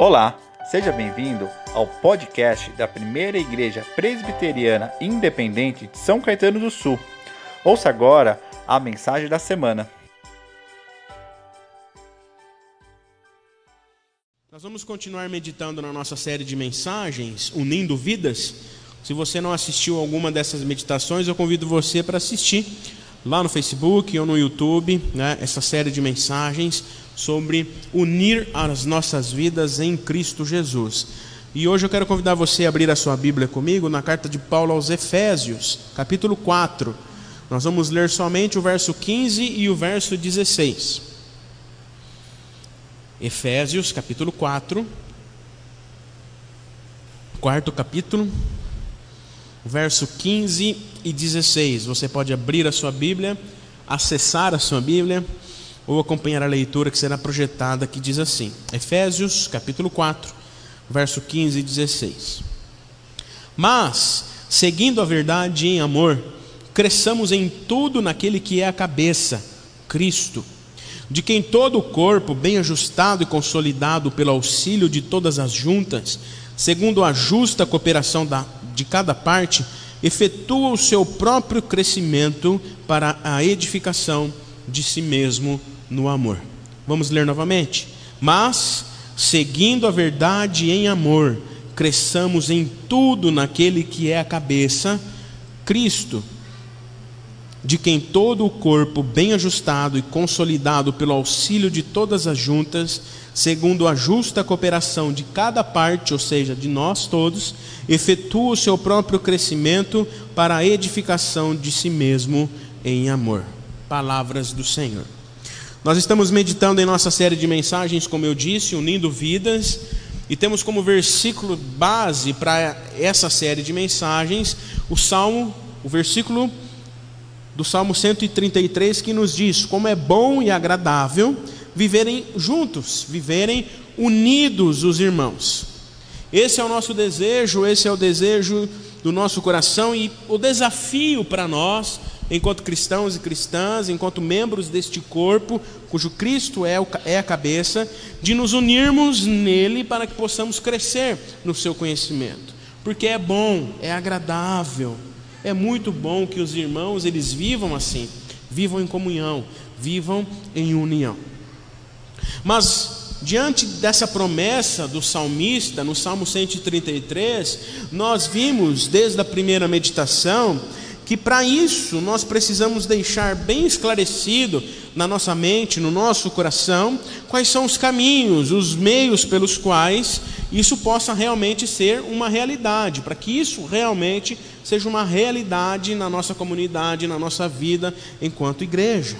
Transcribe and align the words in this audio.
Olá, 0.00 0.38
seja 0.70 0.92
bem-vindo 0.92 1.50
ao 1.74 1.84
podcast 1.84 2.70
da 2.74 2.86
Primeira 2.86 3.36
Igreja 3.36 3.84
Presbiteriana 3.96 4.92
Independente 5.00 5.88
de 5.88 5.98
São 5.98 6.20
Caetano 6.20 6.60
do 6.60 6.70
Sul. 6.70 6.96
Ouça 7.64 7.88
agora 7.88 8.40
a 8.64 8.78
mensagem 8.78 9.28
da 9.28 9.40
semana. 9.40 9.90
Nós 14.52 14.62
vamos 14.62 14.84
continuar 14.84 15.28
meditando 15.28 15.82
na 15.82 15.92
nossa 15.92 16.14
série 16.14 16.44
de 16.44 16.54
mensagens, 16.54 17.50
Unindo 17.50 17.96
Vidas. 17.96 18.54
Se 19.02 19.12
você 19.12 19.40
não 19.40 19.52
assistiu 19.52 19.98
alguma 19.98 20.30
dessas 20.30 20.62
meditações, 20.62 21.26
eu 21.26 21.34
convido 21.34 21.66
você 21.66 22.04
para 22.04 22.18
assistir 22.18 22.64
lá 23.28 23.42
no 23.42 23.48
Facebook 23.48 24.18
ou 24.18 24.24
no 24.24 24.38
YouTube, 24.38 25.02
né, 25.14 25.36
essa 25.40 25.60
série 25.60 25.90
de 25.90 26.00
mensagens 26.00 26.82
sobre 27.14 27.70
unir 27.92 28.48
as 28.54 28.86
nossas 28.86 29.30
vidas 29.30 29.80
em 29.80 29.96
Cristo 29.96 30.46
Jesus. 30.46 31.06
E 31.54 31.68
hoje 31.68 31.84
eu 31.84 31.90
quero 31.90 32.06
convidar 32.06 32.34
você 32.34 32.64
a 32.64 32.70
abrir 32.70 32.90
a 32.90 32.96
sua 32.96 33.16
Bíblia 33.16 33.46
comigo 33.46 33.88
na 33.90 34.00
carta 34.00 34.28
de 34.28 34.38
Paulo 34.38 34.72
aos 34.72 34.88
Efésios, 34.88 35.78
capítulo 35.94 36.36
4. 36.36 36.94
Nós 37.50 37.64
vamos 37.64 37.90
ler 37.90 38.08
somente 38.08 38.58
o 38.58 38.62
verso 38.62 38.94
15 38.94 39.42
e 39.42 39.68
o 39.68 39.76
verso 39.76 40.16
16. 40.16 41.02
Efésios, 43.20 43.92
capítulo 43.92 44.32
4. 44.32 44.86
Quarto 47.40 47.72
capítulo, 47.72 48.30
verso 49.64 50.06
15 50.06 50.76
e 51.04 51.12
16. 51.12 51.86
Você 51.86 52.08
pode 52.08 52.32
abrir 52.32 52.66
a 52.66 52.72
sua 52.72 52.92
Bíblia, 52.92 53.38
acessar 53.86 54.54
a 54.54 54.58
sua 54.58 54.80
Bíblia 54.80 55.24
ou 55.86 55.98
acompanhar 55.98 56.42
a 56.42 56.46
leitura 56.46 56.90
que 56.90 56.98
será 56.98 57.16
projetada, 57.16 57.86
que 57.86 57.98
diz 57.98 58.18
assim: 58.18 58.52
Efésios, 58.72 59.48
capítulo 59.48 59.88
4, 59.88 60.32
verso 60.90 61.20
15 61.20 61.58
e 61.58 61.62
16. 61.62 62.42
Mas, 63.56 64.24
seguindo 64.48 65.00
a 65.00 65.04
verdade 65.04 65.66
em 65.66 65.80
amor, 65.80 66.22
cresçamos 66.74 67.32
em 67.32 67.48
tudo 67.48 68.00
naquele 68.00 68.38
que 68.38 68.60
é 68.60 68.68
a 68.68 68.72
cabeça, 68.72 69.42
Cristo, 69.88 70.44
de 71.10 71.22
quem 71.22 71.42
todo 71.42 71.78
o 71.78 71.82
corpo, 71.82 72.34
bem 72.34 72.58
ajustado 72.58 73.22
e 73.22 73.26
consolidado 73.26 74.10
pelo 74.10 74.30
auxílio 74.30 74.88
de 74.88 75.00
todas 75.00 75.38
as 75.38 75.50
juntas, 75.50 76.18
segundo 76.56 77.02
a 77.02 77.12
justa 77.12 77.64
cooperação 77.64 78.26
da, 78.26 78.44
de 78.74 78.84
cada 78.84 79.14
parte, 79.14 79.64
efetua 80.02 80.70
o 80.70 80.76
seu 80.76 81.04
próprio 81.04 81.60
crescimento 81.62 82.60
para 82.86 83.18
a 83.22 83.42
edificação 83.42 84.32
de 84.66 84.82
si 84.82 85.02
mesmo 85.02 85.60
no 85.90 86.08
amor. 86.08 86.38
Vamos 86.86 87.10
ler 87.10 87.26
novamente? 87.26 87.88
Mas, 88.20 88.84
seguindo 89.16 89.86
a 89.86 89.90
verdade 89.90 90.70
em 90.70 90.88
amor, 90.88 91.38
cresçamos 91.74 92.50
em 92.50 92.70
tudo 92.88 93.30
naquele 93.30 93.82
que 93.82 94.10
é 94.10 94.18
a 94.18 94.24
cabeça, 94.24 95.00
Cristo, 95.64 96.22
de 97.64 97.76
quem 97.76 97.98
todo 97.98 98.44
o 98.44 98.50
corpo, 98.50 99.02
bem 99.02 99.32
ajustado 99.32 99.98
e 99.98 100.02
consolidado 100.02 100.92
pelo 100.92 101.12
auxílio 101.12 101.70
de 101.70 101.82
todas 101.82 102.26
as 102.26 102.38
juntas, 102.38 103.00
segundo 103.34 103.88
a 103.88 103.94
justa 103.94 104.44
cooperação 104.44 105.12
de 105.12 105.24
cada 105.24 105.64
parte, 105.64 106.12
ou 106.12 106.18
seja, 106.18 106.54
de 106.54 106.68
nós 106.68 107.06
todos, 107.06 107.54
efetua 107.88 108.52
o 108.52 108.56
seu 108.56 108.78
próprio 108.78 109.18
crescimento 109.18 110.06
para 110.34 110.56
a 110.56 110.64
edificação 110.64 111.54
de 111.54 111.72
si 111.72 111.90
mesmo 111.90 112.48
em 112.84 113.10
amor. 113.10 113.44
Palavras 113.88 114.52
do 114.52 114.62
Senhor. 114.62 115.04
Nós 115.84 115.96
estamos 115.96 116.30
meditando 116.30 116.80
em 116.80 116.84
nossa 116.84 117.10
série 117.10 117.36
de 117.36 117.46
mensagens, 117.46 118.06
como 118.06 118.26
eu 118.26 118.34
disse, 118.34 118.74
unindo 118.74 119.10
vidas, 119.10 119.80
e 120.28 120.36
temos 120.36 120.62
como 120.62 120.82
versículo 120.82 121.56
base 121.56 122.32
para 122.32 122.76
essa 122.98 123.30
série 123.30 123.62
de 123.62 123.72
mensagens 123.72 124.56
o 124.90 124.96
Salmo, 124.96 125.54
o 125.82 125.88
versículo 125.88 126.50
do 127.58 127.64
Salmo 127.64 127.92
133 127.92 129.02
que 129.02 129.12
nos 129.12 129.34
diz 129.34 129.66
como 129.66 129.88
é 129.88 129.96
bom 129.96 130.40
e 130.40 130.48
agradável 130.48 131.36
viverem 131.74 132.24
juntos, 132.36 133.04
viverem 133.08 133.66
unidos 133.98 134.84
os 134.84 135.00
irmãos. 135.00 135.66
Esse 136.32 136.60
é 136.60 136.64
o 136.64 136.68
nosso 136.68 136.94
desejo, 136.94 137.66
esse 137.66 137.88
é 137.88 137.90
o 137.90 137.96
desejo 137.96 138.68
do 139.02 139.10
nosso 139.10 139.42
coração 139.42 139.92
e 139.92 140.08
o 140.28 140.38
desafio 140.38 141.24
para 141.24 141.48
nós 141.48 141.98
enquanto 142.30 142.62
cristãos 142.62 143.16
e 143.16 143.18
cristãs, 143.18 143.88
enquanto 143.88 144.20
membros 144.20 144.68
deste 144.68 145.00
corpo, 145.00 145.60
cujo 145.90 146.10
Cristo 146.10 146.64
é, 146.64 146.76
é 147.04 147.18
a 147.18 147.24
cabeça, 147.24 147.90
de 148.22 148.34
nos 148.34 148.52
unirmos 148.52 149.26
nele 149.26 149.82
para 149.82 150.06
que 150.06 150.14
possamos 150.14 150.60
crescer 150.60 151.18
no 151.44 151.56
seu 151.56 151.74
conhecimento. 151.74 152.54
Porque 152.84 153.08
é 153.08 153.18
bom, 153.18 153.70
é 153.82 153.90
agradável, 153.90 154.96
é 155.48 155.54
muito 155.54 155.90
bom 155.90 156.26
que 156.26 156.40
os 156.40 156.54
irmãos 156.54 157.04
eles 157.04 157.32
vivam 157.32 157.74
assim, 157.74 158.08
vivam 158.50 158.80
em 158.80 158.86
comunhão, 158.86 159.44
vivam 159.78 160.26
em 160.54 160.74
união. 160.74 161.16
Mas 162.44 163.16
diante 163.22 163.66
dessa 163.66 164.06
promessa 164.06 164.86
do 164.86 165.02
salmista, 165.02 165.82
no 165.82 165.94
Salmo 165.94 166.24
133, 166.24 167.58
nós 167.90 168.26
vimos 168.26 168.86
desde 168.86 169.20
a 169.20 169.24
primeira 169.24 169.66
meditação 169.66 170.60
que 171.08 171.16
para 171.16 171.42
isso 171.42 172.02
nós 172.02 172.22
precisamos 172.22 172.84
deixar 172.84 173.34
bem 173.34 173.64
esclarecido 173.64 174.62
na 174.94 175.08
nossa 175.08 175.34
mente, 175.34 175.80
no 175.80 175.90
nosso 175.90 176.30
coração, 176.30 177.00
quais 177.28 177.48
são 177.48 177.64
os 177.64 177.78
caminhos, 177.78 178.52
os 178.52 178.74
meios 178.74 179.24
pelos 179.24 179.56
quais 179.56 180.20
isso 180.52 180.76
possa 180.76 181.14
realmente 181.14 181.66
ser 181.66 182.02
uma 182.02 182.28
realidade, 182.28 183.00
para 183.00 183.14
que 183.14 183.40
isso 183.40 183.64
realmente 183.64 184.38
seja 184.62 184.86
uma 184.86 185.02
realidade 185.02 185.94
na 185.94 186.10
nossa 186.10 186.34
comunidade, 186.34 187.06
na 187.06 187.18
nossa 187.18 187.48
vida 187.48 187.94
enquanto 188.20 188.62
igreja. 188.62 189.16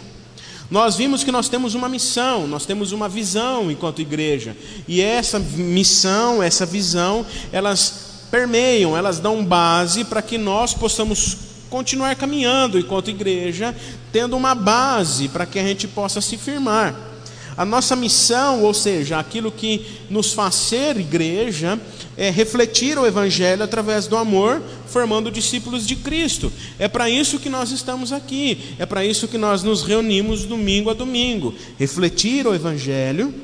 Nós 0.71 0.97
vimos 0.97 1.25
que 1.25 1.33
nós 1.33 1.49
temos 1.49 1.75
uma 1.75 1.89
missão, 1.89 2.47
nós 2.47 2.67
temos 2.67 2.93
uma 2.93 3.09
visão 3.09 3.71
enquanto 3.71 4.03
igreja, 4.03 4.55
e 4.87 5.01
essa 5.01 5.39
missão, 5.39 6.43
essa 6.43 6.67
visão, 6.67 7.25
elas 7.51 8.27
permeiam, 8.31 8.95
elas 8.95 9.19
dão 9.19 9.43
base 9.43 10.05
para 10.05 10.21
que 10.21 10.37
nós 10.37 10.75
possamos 10.75 11.48
continuar 11.69 12.17
caminhando 12.17 12.79
enquanto 12.79 13.11
igreja, 13.11 13.75
tendo 14.13 14.37
uma 14.37 14.55
base 14.55 15.29
para 15.29 15.47
que 15.47 15.59
a 15.59 15.63
gente 15.63 15.87
possa 15.87 16.21
se 16.21 16.37
firmar. 16.37 16.95
A 17.57 17.65
nossa 17.65 17.97
missão, 17.97 18.63
ou 18.63 18.73
seja, 18.73 19.19
aquilo 19.19 19.51
que 19.51 19.85
nos 20.09 20.33
faz 20.33 20.55
ser 20.55 20.97
igreja, 20.97 21.77
é 22.17 22.31
refletir 22.31 22.97
o 22.97 23.05
Evangelho 23.05 23.65
através 23.65 24.07
do 24.07 24.17
amor, 24.17 24.63
formando 24.87 25.29
discípulos 25.29 25.85
de 25.85 25.97
Cristo. 25.97 26.53
É 26.79 26.87
para 26.87 27.11
isso 27.11 27.41
que 27.41 27.49
nós 27.49 27.73
estamos 27.73 28.13
aqui, 28.13 28.77
é 28.79 28.87
para 28.87 29.05
isso 29.05 29.27
que 29.27 29.37
nós 29.37 29.65
nos 29.65 29.83
reunimos 29.83 30.45
domingo 30.45 30.89
a 30.89 30.95
domingo 30.95 31.53
refletir 31.77 32.47
o 32.47 32.55
Evangelho 32.55 33.35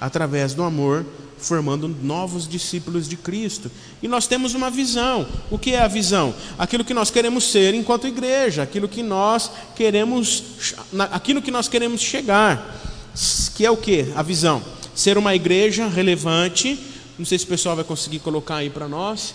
através 0.00 0.52
do 0.52 0.64
amor, 0.64 1.06
formando 1.40 1.88
novos 1.88 2.46
discípulos 2.46 3.08
de 3.08 3.16
Cristo. 3.16 3.70
E 4.02 4.08
nós 4.08 4.26
temos 4.26 4.54
uma 4.54 4.70
visão. 4.70 5.26
O 5.50 5.58
que 5.58 5.72
é 5.72 5.80
a 5.80 5.88
visão? 5.88 6.34
Aquilo 6.58 6.84
que 6.84 6.94
nós 6.94 7.10
queremos 7.10 7.44
ser 7.44 7.74
enquanto 7.74 8.06
igreja, 8.06 8.62
aquilo 8.62 8.88
que 8.88 9.02
nós 9.02 9.50
queremos, 9.74 10.44
aquilo 11.10 11.42
que 11.42 11.50
nós 11.50 11.68
queremos 11.68 12.00
chegar. 12.00 12.80
Que 13.54 13.64
é 13.64 13.70
o 13.70 13.76
que? 13.76 14.12
A 14.14 14.22
visão. 14.22 14.62
Ser 14.94 15.16
uma 15.16 15.34
igreja 15.34 15.88
relevante. 15.88 16.78
Não 17.18 17.24
sei 17.24 17.38
se 17.38 17.44
o 17.44 17.48
pessoal 17.48 17.74
vai 17.74 17.84
conseguir 17.84 18.18
colocar 18.20 18.56
aí 18.56 18.70
para 18.70 18.86
nós. 18.86 19.34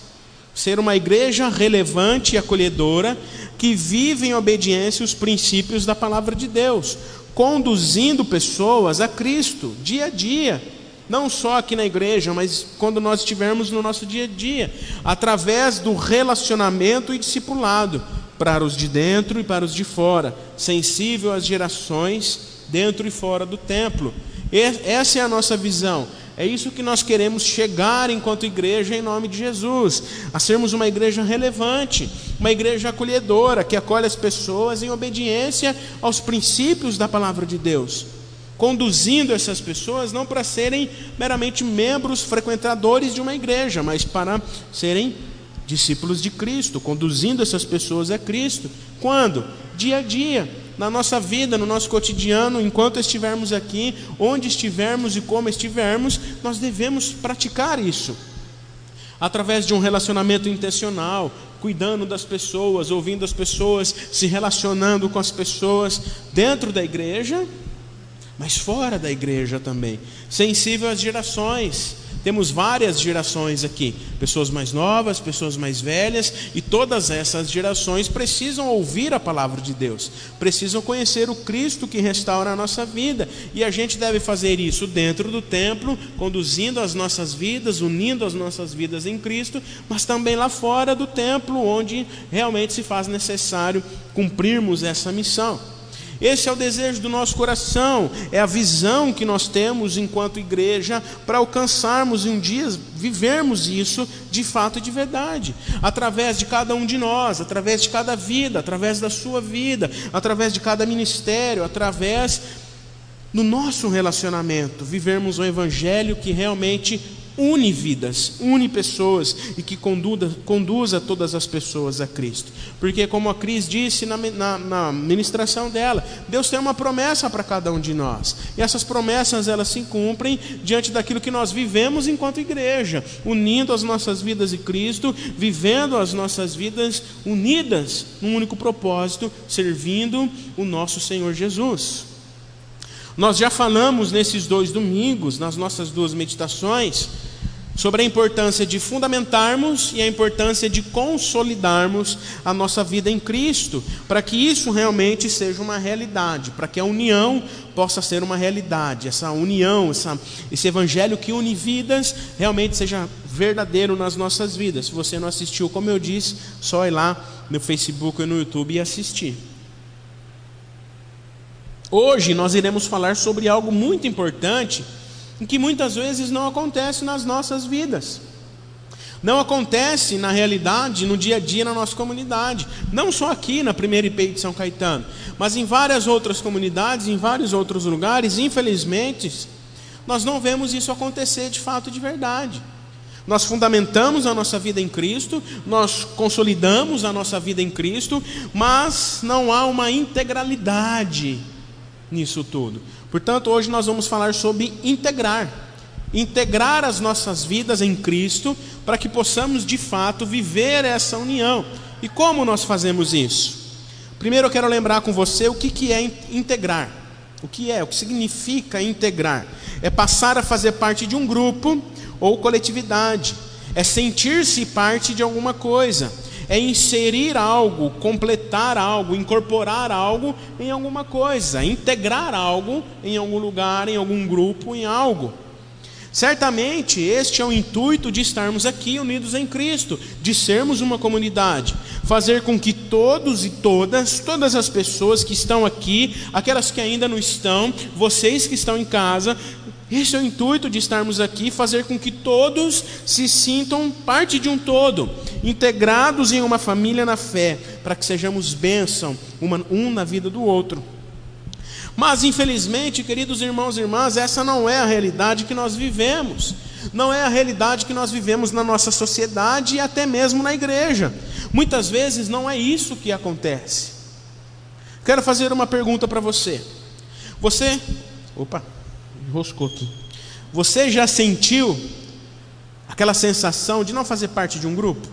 Ser 0.54 0.80
uma 0.80 0.96
igreja 0.96 1.50
relevante 1.50 2.36
e 2.36 2.38
acolhedora 2.38 3.18
que 3.58 3.76
vive 3.76 4.28
em 4.28 4.34
obediência 4.34 5.04
os 5.04 5.14
princípios 5.14 5.86
da 5.86 5.94
palavra 5.94 6.34
de 6.34 6.48
Deus, 6.48 6.98
conduzindo 7.34 8.24
pessoas 8.24 9.02
a 9.02 9.08
Cristo 9.08 9.76
dia 9.84 10.06
a 10.06 10.10
dia 10.10 10.75
não 11.10 11.30
só 11.30 11.58
aqui 11.58 11.76
na 11.76 11.86
igreja, 11.86 12.34
mas 12.34 12.66
quando 12.78 13.00
nós 13.00 13.20
estivermos 13.20 13.70
no 13.70 13.82
nosso 13.82 14.06
dia 14.06 14.24
a 14.24 14.28
dia, 14.28 14.74
através 15.04 15.80
do 15.80 15.96
relacionamento 15.96 17.14
e 17.14 17.20
discipulado, 17.20 18.02
para 18.38 18.64
os 18.64 18.76
de 18.76 18.88
dentro 18.88 19.40
e 19.40 19.44
para 19.44 19.64
os 19.64 19.74
de 19.74 19.84
fora, 19.84 20.36
sensível 20.58 21.32
às 21.32 21.46
gerações 21.46 22.40
dentro 22.68 23.08
e 23.08 23.12
fora 23.12 23.46
do 23.46 23.58
templo. 23.58 24.14
Essa 24.52 25.20
é 25.20 25.22
a 25.22 25.28
nossa 25.28 25.56
visão. 25.56 26.08
É 26.38 26.46
isso 26.46 26.72
que 26.72 26.84
nós 26.84 27.02
queremos 27.02 27.44
chegar 27.44 28.10
enquanto 28.10 28.46
igreja 28.46 28.94
em 28.94 29.02
nome 29.02 29.30
de 29.30 29.38
Jesus, 29.38 30.04
a 30.34 30.40
sermos 30.40 30.74
uma 30.74 30.86
igreja 30.86 31.24
relevante, 31.24 32.10
uma 32.38 32.52
igreja 32.52 32.90
acolhedora, 32.90 33.64
que 33.64 33.78
acolhe 33.78 34.06
as 34.06 34.18
pessoas 34.18 34.84
em 34.84 34.90
obediência 34.90 35.74
aos 36.02 36.20
princípios 36.20 36.98
da 36.98 37.08
palavra 37.08 37.46
de 37.46 37.58
Deus 37.58 38.06
conduzindo 38.58 39.34
essas 39.34 39.60
pessoas 39.60 40.12
não 40.12 40.26
para 40.26 40.44
serem 40.44 40.90
meramente 41.18 41.64
membros 41.64 42.22
frequentadores 42.22 43.14
de 43.14 43.22
uma 43.22 43.36
igreja, 43.36 43.84
mas 43.84 44.06
para 44.06 44.42
serem 44.72 45.16
discípulos 45.66 46.22
de 46.22 46.30
Cristo, 46.30 46.80
conduzindo 46.80 47.42
essas 47.42 47.66
pessoas 47.66 48.12
a 48.12 48.18
Cristo. 48.18 48.70
Quando? 49.02 49.46
Dia 49.76 49.98
a 49.98 50.02
dia, 50.02 50.50
na 50.78 50.90
nossa 50.90 51.20
vida, 51.20 51.58
no 51.58 51.66
nosso 51.66 51.90
cotidiano, 51.90 52.62
enquanto 52.62 53.00
estivermos 53.00 53.52
aqui, 53.52 53.96
onde 54.20 54.48
estivermos 54.48 55.16
e 55.16 55.22
como 55.22 55.50
estivermos, 55.50 56.20
nós 56.44 56.60
devemos 56.60 57.10
praticar 57.10 57.80
isso. 57.80 58.16
Através 59.20 59.66
de 59.66 59.74
um 59.74 59.80
relacionamento 59.80 60.48
intencional, 60.48 61.32
cuidando 61.62 62.06
das 62.06 62.24
pessoas, 62.24 62.92
ouvindo 62.92 63.26
as 63.26 63.34
pessoas, 63.34 63.94
se 64.12 64.28
relacionando 64.28 65.10
com 65.10 65.18
as 65.18 65.32
pessoas 65.32 66.00
dentro 66.32 66.72
da 66.72 66.84
igreja, 66.84 67.46
mas 68.38 68.58
fora 68.58 69.00
da 69.00 69.12
igreja 69.12 69.60
também, 69.60 70.00
sensível 70.30 70.90
às 70.90 71.00
gerações, 71.00 71.98
temos 72.26 72.50
várias 72.50 73.00
gerações 73.00 73.64
aqui, 73.64 73.94
pessoas 74.20 74.50
mais 74.50 74.74
novas, 74.74 75.20
pessoas 75.20 75.56
mais 75.56 75.80
velhas, 75.80 76.34
e 76.56 76.60
todas 76.60 77.12
essas 77.12 77.52
gerações 77.52 78.08
precisam 78.08 78.68
ouvir 78.68 79.14
a 79.14 79.20
palavra 79.20 79.62
de 79.62 79.76
Deus, 79.76 80.12
precisam 80.40 80.82
conhecer 80.82 81.30
o 81.30 81.36
Cristo 81.36 81.88
que 81.88 82.02
restaura 82.02 82.50
a 82.52 82.56
nossa 82.56 82.84
vida, 82.84 83.30
e 83.54 83.64
a 83.64 83.70
gente 83.70 84.00
deve 84.00 84.20
fazer 84.20 84.60
isso 84.60 84.88
dentro 84.88 85.30
do 85.30 85.40
templo, 85.40 85.96
conduzindo 86.18 86.80
as 86.80 86.96
nossas 86.96 87.32
vidas, 87.32 87.82
unindo 87.82 88.26
as 88.26 88.34
nossas 88.34 88.74
vidas 88.74 89.06
em 89.06 89.20
Cristo, 89.20 89.62
mas 89.88 90.04
também 90.04 90.36
lá 90.36 90.50
fora 90.50 90.96
do 90.96 91.06
templo, 91.06 91.64
onde 91.64 92.08
realmente 92.32 92.74
se 92.74 92.82
faz 92.82 93.08
necessário 93.08 93.84
cumprirmos 94.16 94.82
essa 94.82 95.12
missão. 95.12 95.75
Esse 96.20 96.48
é 96.48 96.52
o 96.52 96.56
desejo 96.56 97.02
do 97.02 97.10
nosso 97.10 97.36
coração, 97.36 98.10
é 98.32 98.40
a 98.40 98.46
visão 98.46 99.12
que 99.12 99.26
nós 99.26 99.48
temos 99.48 99.98
enquanto 99.98 100.40
igreja 100.40 101.04
para 101.26 101.38
alcançarmos 101.40 102.26
um 102.26 102.40
dia 102.40 102.70
vivermos 102.96 103.68
isso 103.68 104.08
de 104.32 104.44
fato 104.44 104.80
e 104.80 104.82
de 104.82 104.92
verdade, 104.92 105.54
através 105.82 106.40
de 106.40 106.46
cada 106.46 106.74
um 106.74 106.86
de 106.86 106.98
nós, 106.98 107.42
através 107.42 107.84
de 107.84 107.90
cada 107.90 108.16
vida, 108.16 108.60
através 108.60 109.00
da 109.00 109.10
sua 109.10 109.42
vida, 109.42 109.92
através 110.14 110.54
de 110.54 110.60
cada 110.60 110.86
ministério, 110.86 111.64
através 111.64 112.42
do 113.34 113.44
nosso 113.44 113.90
relacionamento, 113.90 114.86
vivermos 114.86 115.40
um 115.40 115.44
evangelho 115.44 116.16
que 116.16 116.32
realmente 116.32 117.02
une 117.38 117.72
vidas, 117.72 118.34
une 118.40 118.70
pessoas 118.70 119.36
e 119.58 119.62
que 119.62 119.76
conduza, 119.76 120.32
conduza 120.46 121.02
todas 121.02 121.36
as 121.36 121.46
pessoas 121.46 122.00
a 122.00 122.08
Cristo. 122.08 122.52
Porque, 122.80 123.06
como 123.08 123.30
a 123.30 123.36
Cris 123.36 123.68
disse 123.68 124.06
na, 124.06 124.18
na, 124.18 124.58
na 124.58 124.92
ministração 124.92 125.70
dela, 125.70 126.06
Deus 126.28 126.50
tem 126.50 126.60
uma 126.60 126.74
promessa 126.74 127.30
para 127.30 127.44
cada 127.44 127.72
um 127.72 127.80
de 127.80 127.94
nós. 127.94 128.36
E 128.58 128.62
essas 128.62 128.84
promessas 128.84 129.48
elas 129.48 129.68
se 129.68 129.82
cumprem 129.82 130.40
diante 130.64 130.92
daquilo 130.92 131.22
que 131.22 131.32
nós 131.32 131.52
vivemos 131.52 132.08
enquanto 132.08 132.40
igreja, 132.40 133.04
unindo 133.26 133.74
as 133.74 133.84
nossas 133.84 134.22
vidas 134.22 134.54
em 134.54 134.58
Cristo, 134.58 135.14
vivendo 135.38 135.98
as 135.98 136.14
nossas 136.14 136.56
vidas 136.56 137.02
unidas 137.26 138.06
num 138.22 138.36
único 138.36 138.56
propósito, 138.56 139.32
servindo 139.48 140.30
o 140.58 140.64
nosso 140.64 141.00
Senhor 141.00 141.34
Jesus. 141.34 142.15
Nós 143.18 143.38
já 143.38 143.50
falamos 143.50 144.12
nesses 144.12 144.46
dois 144.46 144.72
domingos, 144.72 145.40
nas 145.40 145.56
nossas 145.56 145.90
duas 145.90 146.14
meditações, 146.14 147.08
sobre 147.76 148.02
a 148.02 148.06
importância 148.06 148.66
de 148.66 148.80
fundamentarmos 148.80 149.92
e 149.94 150.02
a 150.02 150.08
importância 150.08 150.70
de 150.70 150.82
consolidarmos 150.82 152.18
a 152.44 152.54
nossa 152.54 152.84
vida 152.84 153.12
em 153.12 153.20
Cristo, 153.20 153.84
para 154.08 154.22
que 154.22 154.36
isso 154.36 154.72
realmente 154.72 155.30
seja 155.30 155.62
uma 155.62 155.78
realidade, 155.78 156.52
para 156.52 156.68
que 156.68 156.80
a 156.80 156.86
união 156.86 157.44
possa 157.74 158.02
ser 158.02 158.24
uma 158.24 158.38
realidade, 158.38 159.10
essa 159.10 159.32
união, 159.32 159.92
essa, 159.92 160.20
esse 160.52 160.68
evangelho 160.68 161.18
que 161.18 161.34
une 161.34 161.54
vidas, 161.54 162.16
realmente 162.38 162.78
seja 162.78 163.10
verdadeiro 163.26 163.98
nas 163.98 164.16
nossas 164.16 164.56
vidas. 164.56 164.86
Se 164.86 164.92
você 164.94 165.20
não 165.20 165.28
assistiu, 165.28 165.70
como 165.70 165.90
eu 165.90 166.00
disse, 166.00 166.36
só 166.62 166.88
ir 166.88 166.92
lá 166.92 167.46
no 167.50 167.60
Facebook 167.60 168.22
e 168.22 168.26
no 168.26 168.38
YouTube 168.38 168.74
e 168.74 168.80
assistir. 168.80 169.36
Hoje 171.98 172.34
nós 172.34 172.54
iremos 172.54 172.86
falar 172.86 173.16
sobre 173.16 173.48
algo 173.48 173.72
muito 173.72 174.06
importante 174.06 174.84
que 175.48 175.58
muitas 175.58 175.96
vezes 175.96 176.30
não 176.30 176.46
acontece 176.46 177.06
nas 177.06 177.24
nossas 177.24 177.66
vidas. 177.66 178.20
Não 179.24 179.40
acontece 179.40 180.18
na 180.18 180.30
realidade, 180.30 181.06
no 181.06 181.16
dia 181.16 181.38
a 181.38 181.40
dia 181.40 181.64
na 181.64 181.74
nossa 181.74 181.96
comunidade. 181.96 182.68
Não 182.92 183.14
só 183.14 183.32
aqui 183.32 183.64
na 183.64 183.74
primeira 183.74 184.08
IP 184.08 184.28
de 184.28 184.42
São 184.42 184.52
Caetano, 184.52 185.06
mas 185.40 185.56
em 185.56 185.64
várias 185.64 186.06
outras 186.06 186.42
comunidades, 186.42 187.08
em 187.08 187.16
vários 187.16 187.54
outros 187.54 187.86
lugares, 187.86 188.38
infelizmente, 188.38 189.48
nós 190.06 190.26
não 190.26 190.42
vemos 190.42 190.74
isso 190.74 190.92
acontecer 190.92 191.50
de 191.50 191.62
fato 191.62 191.90
de 191.90 192.02
verdade. 192.02 192.62
Nós 193.26 193.46
fundamentamos 193.46 194.26
a 194.26 194.34
nossa 194.34 194.60
vida 194.60 194.82
em 194.82 194.90
Cristo, 194.90 195.42
nós 195.66 196.04
consolidamos 196.04 197.06
a 197.06 197.14
nossa 197.14 197.40
vida 197.40 197.62
em 197.62 197.70
Cristo, 197.70 198.22
mas 198.54 199.22
não 199.24 199.50
há 199.50 199.66
uma 199.66 199.90
integralidade 199.90 201.55
nisso 202.12 202.44
tudo. 202.44 202.82
Portanto, 203.12 203.50
hoje 203.50 203.70
nós 203.70 203.86
vamos 203.86 204.08
falar 204.08 204.34
sobre 204.34 204.74
integrar. 204.84 205.50
Integrar 206.14 206.84
as 206.86 207.00
nossas 207.00 207.44
vidas 207.44 207.82
em 207.82 207.96
Cristo 207.96 208.56
para 208.86 208.98
que 208.98 209.10
possamos 209.10 209.66
de 209.66 209.78
fato 209.78 210.26
viver 210.26 210.86
essa 210.86 211.18
união. 211.18 211.66
E 212.02 212.08
como 212.08 212.46
nós 212.46 212.64
fazemos 212.64 213.14
isso? 213.14 213.66
Primeiro 214.20 214.48
eu 214.48 214.52
quero 214.52 214.68
lembrar 214.68 215.02
com 215.02 215.12
você 215.12 215.48
o 215.50 215.56
que, 215.56 215.70
que 215.70 215.92
é 215.92 216.02
integrar. 216.32 216.90
O 217.44 217.48
que 217.48 217.72
é, 217.72 217.84
o 217.84 217.88
que 217.88 217.96
significa 217.96 218.82
integrar? 218.82 219.46
É 219.82 219.90
passar 219.90 220.38
a 220.38 220.44
fazer 220.44 220.74
parte 220.74 221.06
de 221.06 221.16
um 221.16 221.28
grupo 221.28 221.82
ou 222.20 222.38
coletividade. 222.38 223.36
É 223.76 223.84
sentir-se 223.84 224.66
parte 224.68 225.14
de 225.14 225.22
alguma 225.22 225.54
coisa 225.54 226.12
é 226.48 226.60
inserir 226.60 227.38
algo, 227.38 227.90
completar 228.00 228.78
algo, 228.78 229.16
incorporar 229.16 229.92
algo 229.92 230.36
em 230.60 230.72
alguma 230.72 231.04
coisa, 231.04 231.64
integrar 231.64 232.34
algo 232.34 232.84
em 233.04 233.18
algum 233.18 233.38
lugar, 233.38 233.88
em 233.88 233.96
algum 233.96 234.28
grupo, 234.28 234.76
em 234.76 234.86
algo. 234.86 235.34
Certamente 236.16 237.02
este 237.02 237.42
é 237.42 237.46
o 237.46 237.52
intuito 237.52 238.10
de 238.10 238.22
estarmos 238.22 238.66
aqui 238.66 239.00
unidos 239.00 239.34
em 239.34 239.46
Cristo, 239.46 240.00
de 240.22 240.34
sermos 240.34 240.80
uma 240.80 240.98
comunidade, 240.98 241.76
fazer 242.06 242.42
com 242.42 242.58
que 242.58 242.72
todos 242.72 243.44
e 243.44 243.50
todas, 243.50 244.22
todas 244.22 244.56
as 244.56 244.70
pessoas 244.70 245.26
que 245.26 245.34
estão 245.34 245.66
aqui, 245.66 246.16
aquelas 246.32 246.72
que 246.72 246.80
ainda 246.80 247.06
não 247.10 247.18
estão, 247.18 247.74
vocês 247.98 248.48
que 248.48 248.56
estão 248.56 248.78
em 248.78 248.86
casa, 248.86 249.36
esse 249.92 250.16
é 250.16 250.20
o 250.20 250.24
intuito 250.24 250.70
de 250.70 250.80
estarmos 250.80 251.20
aqui, 251.20 251.52
fazer 251.52 251.86
com 251.86 251.98
que 251.98 252.12
todos 252.12 252.84
se 253.06 253.30
sintam 253.30 253.92
parte 253.92 254.40
de 254.40 254.50
um 254.50 254.58
todo, 254.58 255.10
integrados 255.44 256.32
em 256.32 256.42
uma 256.42 256.58
família 256.58 257.06
na 257.06 257.16
fé, 257.16 257.58
para 257.84 257.96
que 257.96 258.04
sejamos 258.04 258.54
bênção 258.54 259.16
um 259.70 259.92
na 259.92 260.04
vida 260.04 260.30
do 260.30 260.42
outro. 260.42 260.84
Mas 261.96 262.24
infelizmente, 262.24 263.04
queridos 263.04 263.42
irmãos 263.42 263.78
e 263.78 263.82
irmãs, 263.82 264.18
essa 264.18 264.44
não 264.44 264.68
é 264.68 264.80
a 264.80 264.86
realidade 264.86 265.46
que 265.46 265.54
nós 265.54 265.76
vivemos. 265.76 266.56
Não 266.92 267.14
é 267.14 267.24
a 267.24 267.30
realidade 267.30 267.86
que 267.86 267.94
nós 267.94 268.12
vivemos 268.12 268.52
na 268.52 268.64
nossa 268.64 268.92
sociedade 268.92 269.76
e 269.76 269.80
até 269.80 270.06
mesmo 270.06 270.44
na 270.44 270.54
igreja. 270.54 271.14
Muitas 271.54 271.90
vezes 271.90 272.28
não 272.28 272.50
é 272.50 272.58
isso 272.58 272.96
que 272.96 273.12
acontece. 273.12 273.92
Quero 275.06 275.22
fazer 275.22 275.54
uma 275.54 275.66
pergunta 275.66 276.08
para 276.08 276.20
você. 276.20 276.62
Você, 277.40 277.80
opa, 278.36 278.62
enroscou 279.28 279.68
aqui. 279.68 279.88
Você 280.54 280.90
já 280.90 281.08
sentiu 281.08 281.78
aquela 282.88 283.14
sensação 283.14 283.84
de 283.84 283.94
não 283.94 284.06
fazer 284.06 284.30
parte 284.30 284.60
de 284.60 284.68
um 284.68 284.76
grupo? 284.76 285.08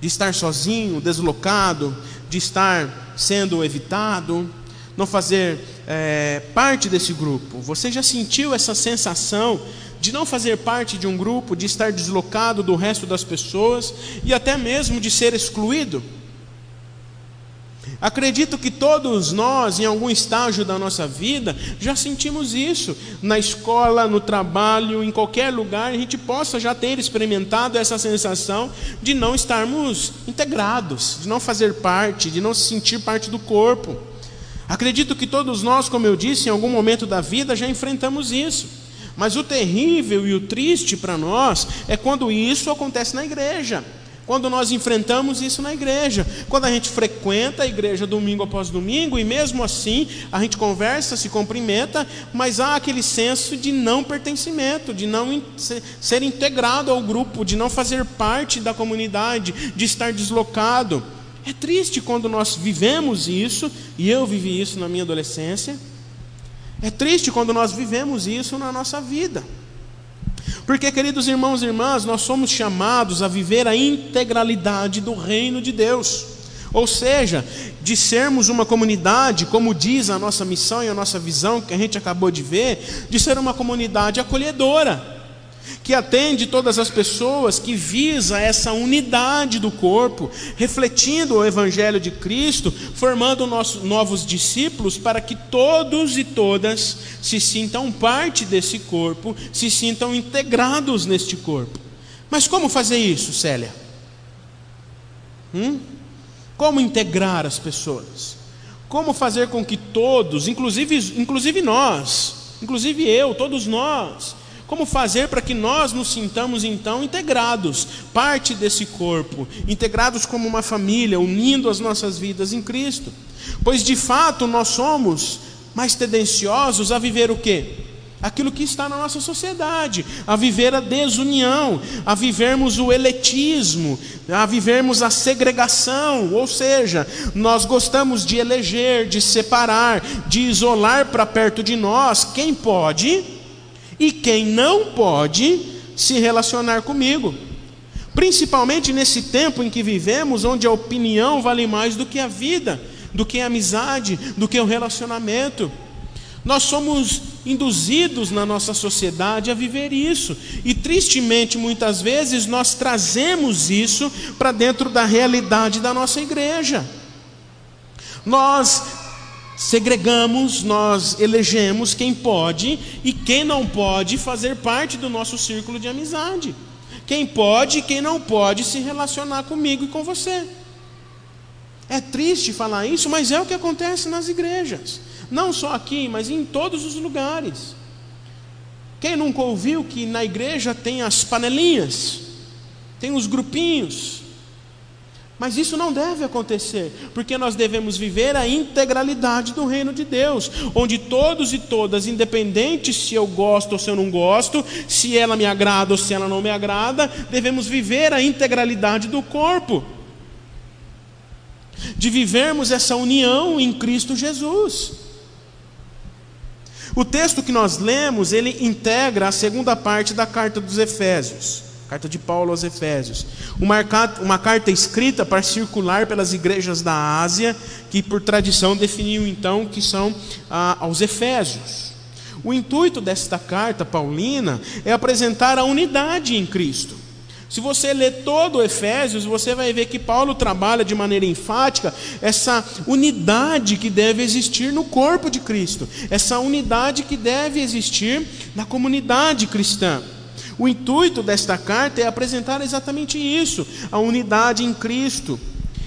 De 0.00 0.08
estar 0.08 0.34
sozinho, 0.34 1.00
deslocado, 1.00 1.96
de 2.28 2.38
estar 2.38 3.14
sendo 3.16 3.64
evitado, 3.64 4.50
não 4.96 5.06
fazer 5.06 5.60
é, 5.86 6.42
parte 6.54 6.88
desse 6.88 7.12
grupo? 7.12 7.60
Você 7.60 7.90
já 7.92 8.02
sentiu 8.02 8.54
essa 8.54 8.74
sensação 8.74 9.60
de 10.00 10.10
não 10.10 10.26
fazer 10.26 10.58
parte 10.58 10.98
de 10.98 11.06
um 11.06 11.16
grupo, 11.16 11.54
de 11.54 11.66
estar 11.66 11.92
deslocado 11.92 12.62
do 12.62 12.74
resto 12.74 13.06
das 13.06 13.22
pessoas 13.22 13.94
e 14.24 14.34
até 14.34 14.56
mesmo 14.56 15.00
de 15.00 15.10
ser 15.10 15.34
excluído? 15.34 16.02
Acredito 18.02 18.58
que 18.58 18.68
todos 18.68 19.30
nós, 19.30 19.78
em 19.78 19.84
algum 19.84 20.10
estágio 20.10 20.64
da 20.64 20.76
nossa 20.76 21.06
vida, 21.06 21.56
já 21.78 21.94
sentimos 21.94 22.52
isso. 22.52 22.96
Na 23.22 23.38
escola, 23.38 24.08
no 24.08 24.18
trabalho, 24.18 25.04
em 25.04 25.12
qualquer 25.12 25.50
lugar, 25.50 25.92
a 25.92 25.96
gente 25.96 26.18
possa 26.18 26.58
já 26.58 26.74
ter 26.74 26.98
experimentado 26.98 27.78
essa 27.78 27.96
sensação 27.98 28.72
de 29.00 29.14
não 29.14 29.36
estarmos 29.36 30.14
integrados, 30.26 31.18
de 31.22 31.28
não 31.28 31.38
fazer 31.38 31.74
parte, 31.74 32.28
de 32.28 32.40
não 32.40 32.52
se 32.52 32.68
sentir 32.68 32.98
parte 32.98 33.30
do 33.30 33.38
corpo. 33.38 33.96
Acredito 34.68 35.14
que 35.14 35.26
todos 35.26 35.62
nós, 35.62 35.88
como 35.88 36.04
eu 36.04 36.16
disse, 36.16 36.48
em 36.48 36.50
algum 36.50 36.70
momento 36.70 37.06
da 37.06 37.20
vida 37.20 37.54
já 37.54 37.68
enfrentamos 37.68 38.32
isso. 38.32 38.66
Mas 39.16 39.36
o 39.36 39.44
terrível 39.44 40.26
e 40.26 40.34
o 40.34 40.40
triste 40.40 40.96
para 40.96 41.16
nós 41.16 41.68
é 41.86 41.96
quando 41.96 42.32
isso 42.32 42.68
acontece 42.68 43.14
na 43.14 43.24
igreja. 43.24 43.84
Quando 44.24 44.48
nós 44.48 44.70
enfrentamos 44.70 45.42
isso 45.42 45.60
na 45.60 45.74
igreja, 45.74 46.24
quando 46.48 46.64
a 46.64 46.70
gente 46.70 46.88
frequenta 46.88 47.64
a 47.64 47.66
igreja 47.66 48.06
domingo 48.06 48.44
após 48.44 48.70
domingo 48.70 49.18
e 49.18 49.24
mesmo 49.24 49.64
assim 49.64 50.06
a 50.30 50.40
gente 50.40 50.56
conversa, 50.56 51.16
se 51.16 51.28
cumprimenta, 51.28 52.06
mas 52.32 52.60
há 52.60 52.76
aquele 52.76 53.02
senso 53.02 53.56
de 53.56 53.72
não 53.72 54.04
pertencimento, 54.04 54.94
de 54.94 55.06
não 55.06 55.42
ser 55.56 56.22
integrado 56.22 56.90
ao 56.90 57.02
grupo, 57.02 57.44
de 57.44 57.56
não 57.56 57.68
fazer 57.68 58.04
parte 58.04 58.60
da 58.60 58.72
comunidade, 58.72 59.72
de 59.74 59.84
estar 59.84 60.12
deslocado. 60.12 61.02
É 61.44 61.52
triste 61.52 62.00
quando 62.00 62.28
nós 62.28 62.54
vivemos 62.54 63.26
isso, 63.26 63.68
e 63.98 64.08
eu 64.08 64.24
vivi 64.24 64.60
isso 64.60 64.78
na 64.78 64.88
minha 64.88 65.02
adolescência. 65.02 65.76
É 66.80 66.90
triste 66.90 67.32
quando 67.32 67.52
nós 67.52 67.72
vivemos 67.72 68.28
isso 68.28 68.56
na 68.56 68.70
nossa 68.70 69.00
vida. 69.00 69.42
Porque, 70.66 70.92
queridos 70.92 71.28
irmãos 71.28 71.62
e 71.62 71.66
irmãs, 71.66 72.04
nós 72.04 72.22
somos 72.22 72.50
chamados 72.50 73.22
a 73.22 73.28
viver 73.28 73.66
a 73.66 73.74
integralidade 73.74 75.00
do 75.00 75.14
reino 75.14 75.60
de 75.60 75.72
Deus. 75.72 76.26
Ou 76.72 76.86
seja, 76.86 77.44
de 77.82 77.96
sermos 77.96 78.48
uma 78.48 78.64
comunidade, 78.64 79.46
como 79.46 79.74
diz 79.74 80.08
a 80.08 80.18
nossa 80.18 80.44
missão 80.44 80.82
e 80.82 80.88
a 80.88 80.94
nossa 80.94 81.18
visão 81.18 81.60
que 81.60 81.74
a 81.74 81.78
gente 81.78 81.98
acabou 81.98 82.30
de 82.30 82.42
ver, 82.42 83.06
de 83.10 83.20
ser 83.20 83.36
uma 83.36 83.52
comunidade 83.52 84.20
acolhedora 84.20 85.21
que 85.82 85.94
atende 85.94 86.46
todas 86.46 86.78
as 86.78 86.90
pessoas, 86.90 87.58
que 87.58 87.74
visa 87.74 88.38
essa 88.38 88.72
unidade 88.72 89.58
do 89.58 89.70
corpo, 89.70 90.30
refletindo 90.56 91.36
o 91.36 91.44
Evangelho 91.44 91.98
de 91.98 92.10
Cristo, 92.10 92.70
formando 92.94 93.46
nossos 93.46 93.82
novos 93.82 94.24
discípulos 94.24 94.96
para 94.96 95.20
que 95.20 95.34
todos 95.34 96.16
e 96.16 96.24
todas 96.24 96.96
se 97.20 97.40
sintam 97.40 97.90
parte 97.90 98.44
desse 98.44 98.78
corpo, 98.80 99.36
se 99.52 99.70
sintam 99.70 100.14
integrados 100.14 101.06
neste 101.06 101.36
corpo. 101.36 101.78
Mas 102.30 102.46
como 102.46 102.68
fazer 102.68 102.98
isso, 102.98 103.32
Célia? 103.32 103.74
Hum? 105.54 105.78
Como 106.56 106.80
integrar 106.80 107.44
as 107.44 107.58
pessoas? 107.58 108.36
Como 108.88 109.12
fazer 109.12 109.48
com 109.48 109.64
que 109.64 109.76
todos, 109.76 110.48
inclusive, 110.48 110.96
inclusive 111.16 111.62
nós, 111.62 112.34
inclusive 112.62 113.02
eu, 113.08 113.34
todos 113.34 113.66
nós, 113.66 114.36
como 114.72 114.86
fazer 114.86 115.28
para 115.28 115.42
que 115.42 115.52
nós 115.52 115.92
nos 115.92 116.10
sintamos 116.10 116.64
então 116.64 117.04
integrados, 117.04 117.86
parte 118.10 118.54
desse 118.54 118.86
corpo, 118.86 119.46
integrados 119.68 120.24
como 120.24 120.48
uma 120.48 120.62
família, 120.62 121.20
unindo 121.20 121.68
as 121.68 121.78
nossas 121.78 122.18
vidas 122.18 122.54
em 122.54 122.62
Cristo? 122.62 123.12
Pois 123.62 123.84
de 123.84 123.94
fato 123.94 124.46
nós 124.46 124.68
somos 124.68 125.40
mais 125.74 125.94
tendenciosos 125.94 126.90
a 126.90 126.98
viver 126.98 127.30
o 127.30 127.36
quê? 127.36 127.80
Aquilo 128.22 128.50
que 128.50 128.62
está 128.62 128.88
na 128.88 128.96
nossa 128.96 129.20
sociedade, 129.20 130.06
a 130.26 130.36
viver 130.36 130.74
a 130.74 130.80
desunião, 130.80 131.78
a 132.06 132.14
vivermos 132.14 132.78
o 132.78 132.90
eletismo, 132.90 133.98
a 134.26 134.46
vivermos 134.46 135.02
a 135.02 135.10
segregação, 135.10 136.32
ou 136.32 136.46
seja, 136.46 137.06
nós 137.34 137.66
gostamos 137.66 138.24
de 138.24 138.38
eleger, 138.38 139.06
de 139.06 139.20
separar, 139.20 140.00
de 140.26 140.40
isolar 140.40 141.08
para 141.08 141.26
perto 141.26 141.62
de 141.62 141.76
nós 141.76 142.24
quem 142.24 142.54
pode 142.54 143.41
e 144.02 144.10
quem 144.10 144.44
não 144.44 144.86
pode 144.86 145.60
se 145.94 146.18
relacionar 146.18 146.82
comigo. 146.82 147.32
Principalmente 148.12 148.92
nesse 148.92 149.22
tempo 149.22 149.62
em 149.62 149.70
que 149.70 149.80
vivemos, 149.80 150.44
onde 150.44 150.66
a 150.66 150.72
opinião 150.72 151.40
vale 151.40 151.68
mais 151.68 151.94
do 151.94 152.04
que 152.04 152.18
a 152.18 152.26
vida, 152.26 152.82
do 153.14 153.24
que 153.24 153.38
a 153.40 153.46
amizade, 153.46 154.18
do 154.36 154.48
que 154.48 154.58
o 154.58 154.64
relacionamento. 154.64 155.70
Nós 156.44 156.64
somos 156.64 157.22
induzidos 157.46 158.32
na 158.32 158.44
nossa 158.44 158.74
sociedade 158.74 159.52
a 159.52 159.54
viver 159.54 159.92
isso, 159.92 160.36
e 160.64 160.74
tristemente, 160.74 161.56
muitas 161.56 162.02
vezes, 162.02 162.44
nós 162.44 162.74
trazemos 162.74 163.70
isso 163.70 164.10
para 164.36 164.50
dentro 164.50 164.90
da 164.90 165.04
realidade 165.04 165.78
da 165.78 165.94
nossa 165.94 166.20
igreja. 166.20 166.84
Nós 168.26 169.01
segregamos, 169.56 170.62
nós 170.62 171.20
elegemos 171.20 171.94
quem 171.94 172.14
pode 172.14 172.78
e 173.04 173.12
quem 173.12 173.44
não 173.44 173.66
pode 173.66 174.18
fazer 174.18 174.56
parte 174.56 174.96
do 174.96 175.08
nosso 175.08 175.36
círculo 175.36 175.78
de 175.78 175.88
amizade. 175.88 176.54
Quem 177.06 177.26
pode 177.26 177.78
e 177.78 177.82
quem 177.82 178.00
não 178.00 178.20
pode 178.20 178.64
se 178.64 178.78
relacionar 178.78 179.44
comigo 179.44 179.84
e 179.84 179.88
com 179.88 180.02
você. 180.02 180.48
É 181.88 182.00
triste 182.00 182.52
falar 182.52 182.86
isso, 182.86 183.10
mas 183.10 183.30
é 183.30 183.40
o 183.40 183.46
que 183.46 183.54
acontece 183.54 184.08
nas 184.08 184.28
igrejas. 184.28 185.00
Não 185.30 185.52
só 185.52 185.74
aqui, 185.74 186.08
mas 186.08 186.30
em 186.30 186.44
todos 186.44 186.84
os 186.84 186.94
lugares. 186.94 187.74
Quem 189.00 189.16
nunca 189.16 189.42
ouviu 189.42 189.84
que 189.84 190.06
na 190.06 190.24
igreja 190.24 190.74
tem 190.74 191.02
as 191.02 191.24
panelinhas, 191.24 192.20
tem 193.00 193.12
os 193.14 193.26
grupinhos, 193.26 194.21
mas 195.42 195.56
isso 195.56 195.76
não 195.76 195.92
deve 195.92 196.22
acontecer, 196.22 196.92
porque 197.12 197.36
nós 197.36 197.56
devemos 197.56 197.96
viver 197.96 198.36
a 198.36 198.46
integralidade 198.46 199.52
do 199.52 199.66
reino 199.66 199.92
de 199.92 200.04
Deus, 200.04 200.48
onde 200.72 200.98
todos 200.98 201.52
e 201.52 201.58
todas, 201.58 202.06
independente 202.06 202.92
se 202.92 203.16
eu 203.16 203.26
gosto 203.26 203.72
ou 203.72 203.78
se 203.80 203.90
eu 203.90 203.96
não 203.96 204.08
gosto, 204.08 204.64
se 204.86 205.18
ela 205.18 205.34
me 205.34 205.44
agrada 205.44 205.94
ou 205.94 205.98
se 205.98 206.14
ela 206.14 206.28
não 206.28 206.40
me 206.40 206.48
agrada, 206.48 207.10
devemos 207.28 207.66
viver 207.66 208.12
a 208.12 208.22
integralidade 208.22 209.08
do 209.08 209.20
corpo, 209.20 209.82
de 211.96 212.08
vivermos 212.08 212.70
essa 212.70 212.94
união 212.94 213.58
em 213.58 213.72
Cristo 213.72 214.14
Jesus. 214.14 214.92
O 216.94 217.04
texto 217.04 217.42
que 217.42 217.50
nós 217.50 217.78
lemos, 217.78 218.32
ele 218.32 218.58
integra 218.60 219.26
a 219.26 219.32
segunda 219.32 219.74
parte 219.74 220.14
da 220.14 220.24
carta 220.24 220.60
dos 220.60 220.78
Efésios. 220.78 221.71
Carta 221.92 222.08
de 222.08 222.18
Paulo 222.18 222.52
aos 222.52 222.64
Efésios. 222.64 223.26
Uma, 223.60 223.84
uma 224.22 224.38
carta 224.38 224.70
escrita 224.70 225.26
para 225.26 225.42
circular 225.42 226.06
pelas 226.06 226.32
igrejas 226.32 226.80
da 226.80 227.20
Ásia, 227.20 227.54
que 227.90 228.02
por 228.02 228.22
tradição 228.22 228.74
definiam 228.74 229.26
então 229.26 229.66
que 229.66 229.82
são 229.82 230.14
ah, 230.50 230.74
aos 230.80 231.02
Efésios. 231.02 231.92
O 232.42 232.54
intuito 232.54 232.98
desta 232.98 233.38
carta 233.38 233.84
paulina 233.84 234.58
é 234.86 234.92
apresentar 234.92 235.58
a 235.58 235.64
unidade 235.64 236.34
em 236.34 236.46
Cristo. 236.46 236.96
Se 237.46 237.60
você 237.60 237.92
ler 237.92 238.22
todo 238.24 238.56
o 238.56 238.62
Efésios, 238.62 239.26
você 239.26 239.54
vai 239.54 239.70
ver 239.74 239.84
que 239.84 239.98
Paulo 239.98 240.34
trabalha 240.34 240.86
de 240.86 240.94
maneira 240.94 241.26
enfática 241.26 241.92
essa 242.22 242.64
unidade 242.86 243.76
que 243.76 243.90
deve 243.90 244.22
existir 244.22 244.72
no 244.72 244.84
corpo 244.84 245.28
de 245.28 245.40
Cristo, 245.40 245.86
essa 246.08 246.38
unidade 246.38 247.02
que 247.02 247.18
deve 247.18 247.60
existir 247.60 248.26
na 248.56 248.64
comunidade 248.64 249.46
cristã. 249.46 250.02
O 250.58 250.68
intuito 250.68 251.22
desta 251.22 251.56
carta 251.56 252.00
é 252.00 252.06
apresentar 252.06 252.60
exatamente 252.60 253.18
isso: 253.18 253.66
a 253.90 253.98
unidade 253.98 254.64
em 254.64 254.74
Cristo, 254.74 255.38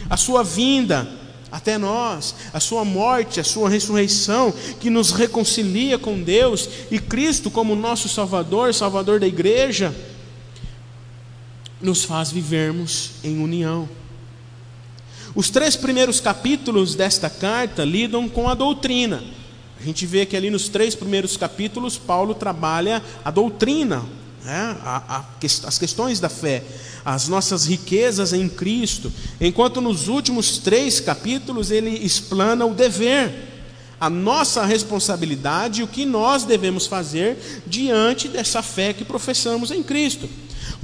a 0.10 0.18
sua 0.18 0.44
vinda 0.44 1.08
até 1.52 1.78
nós, 1.78 2.36
a 2.54 2.60
sua 2.60 2.84
morte, 2.84 3.40
a 3.40 3.44
sua 3.44 3.70
ressurreição, 3.70 4.54
que 4.80 4.90
nos 4.90 5.12
reconcilia 5.12 5.98
com 5.98 6.22
Deus, 6.22 6.68
e 6.92 7.00
Cristo, 7.00 7.50
como 7.50 7.76
nosso 7.76 8.10
Salvador, 8.10 8.74
Salvador 8.74 9.22
da 9.22 9.28
igreja, 9.28 9.96
nos 11.80 12.04
faz 12.04 12.32
vivermos 12.32 13.12
em 13.24 13.42
união. 13.42 13.88
Os 15.34 15.50
três 15.50 15.76
primeiros 15.76 16.20
capítulos 16.20 16.96
desta 16.96 17.30
carta 17.30 17.86
lidam 17.86 18.28
com 18.28 18.50
a 18.50 18.54
doutrina. 18.54 19.24
A 19.80 19.84
gente 19.84 20.06
vê 20.06 20.26
que 20.26 20.36
ali 20.36 20.50
nos 20.50 20.70
três 20.70 20.96
primeiros 20.96 21.38
capítulos, 21.38 21.98
Paulo 21.98 22.34
trabalha 22.34 23.04
a 23.24 23.30
doutrina, 23.30 24.04
né? 24.46 24.78
a, 24.84 25.18
a, 25.18 25.26
as 25.68 25.78
questões 25.78 26.20
da 26.20 26.30
fé, 26.30 26.64
as 27.04 27.28
nossas 27.28 27.66
riquezas 27.66 28.32
em 28.32 28.48
Cristo, 28.48 29.12
enquanto 29.42 29.82
nos 29.82 30.08
últimos 30.08 30.60
três 30.60 31.00
capítulos 31.00 31.72
ele 31.72 31.90
explana 31.90 32.66
o 32.66 32.74
dever, 32.74 33.54
a 34.00 34.10
nossa 34.10 34.64
responsabilidade 34.66 35.82
o 35.82 35.88
que 35.88 36.06
nós 36.06 36.44
devemos 36.44 36.86
fazer 36.86 37.64
diante 37.66 38.28
dessa 38.28 38.62
fé 38.62 38.94
que 38.94 39.04
professamos 39.04 39.72
em 39.72 39.82
Cristo. 39.82 40.30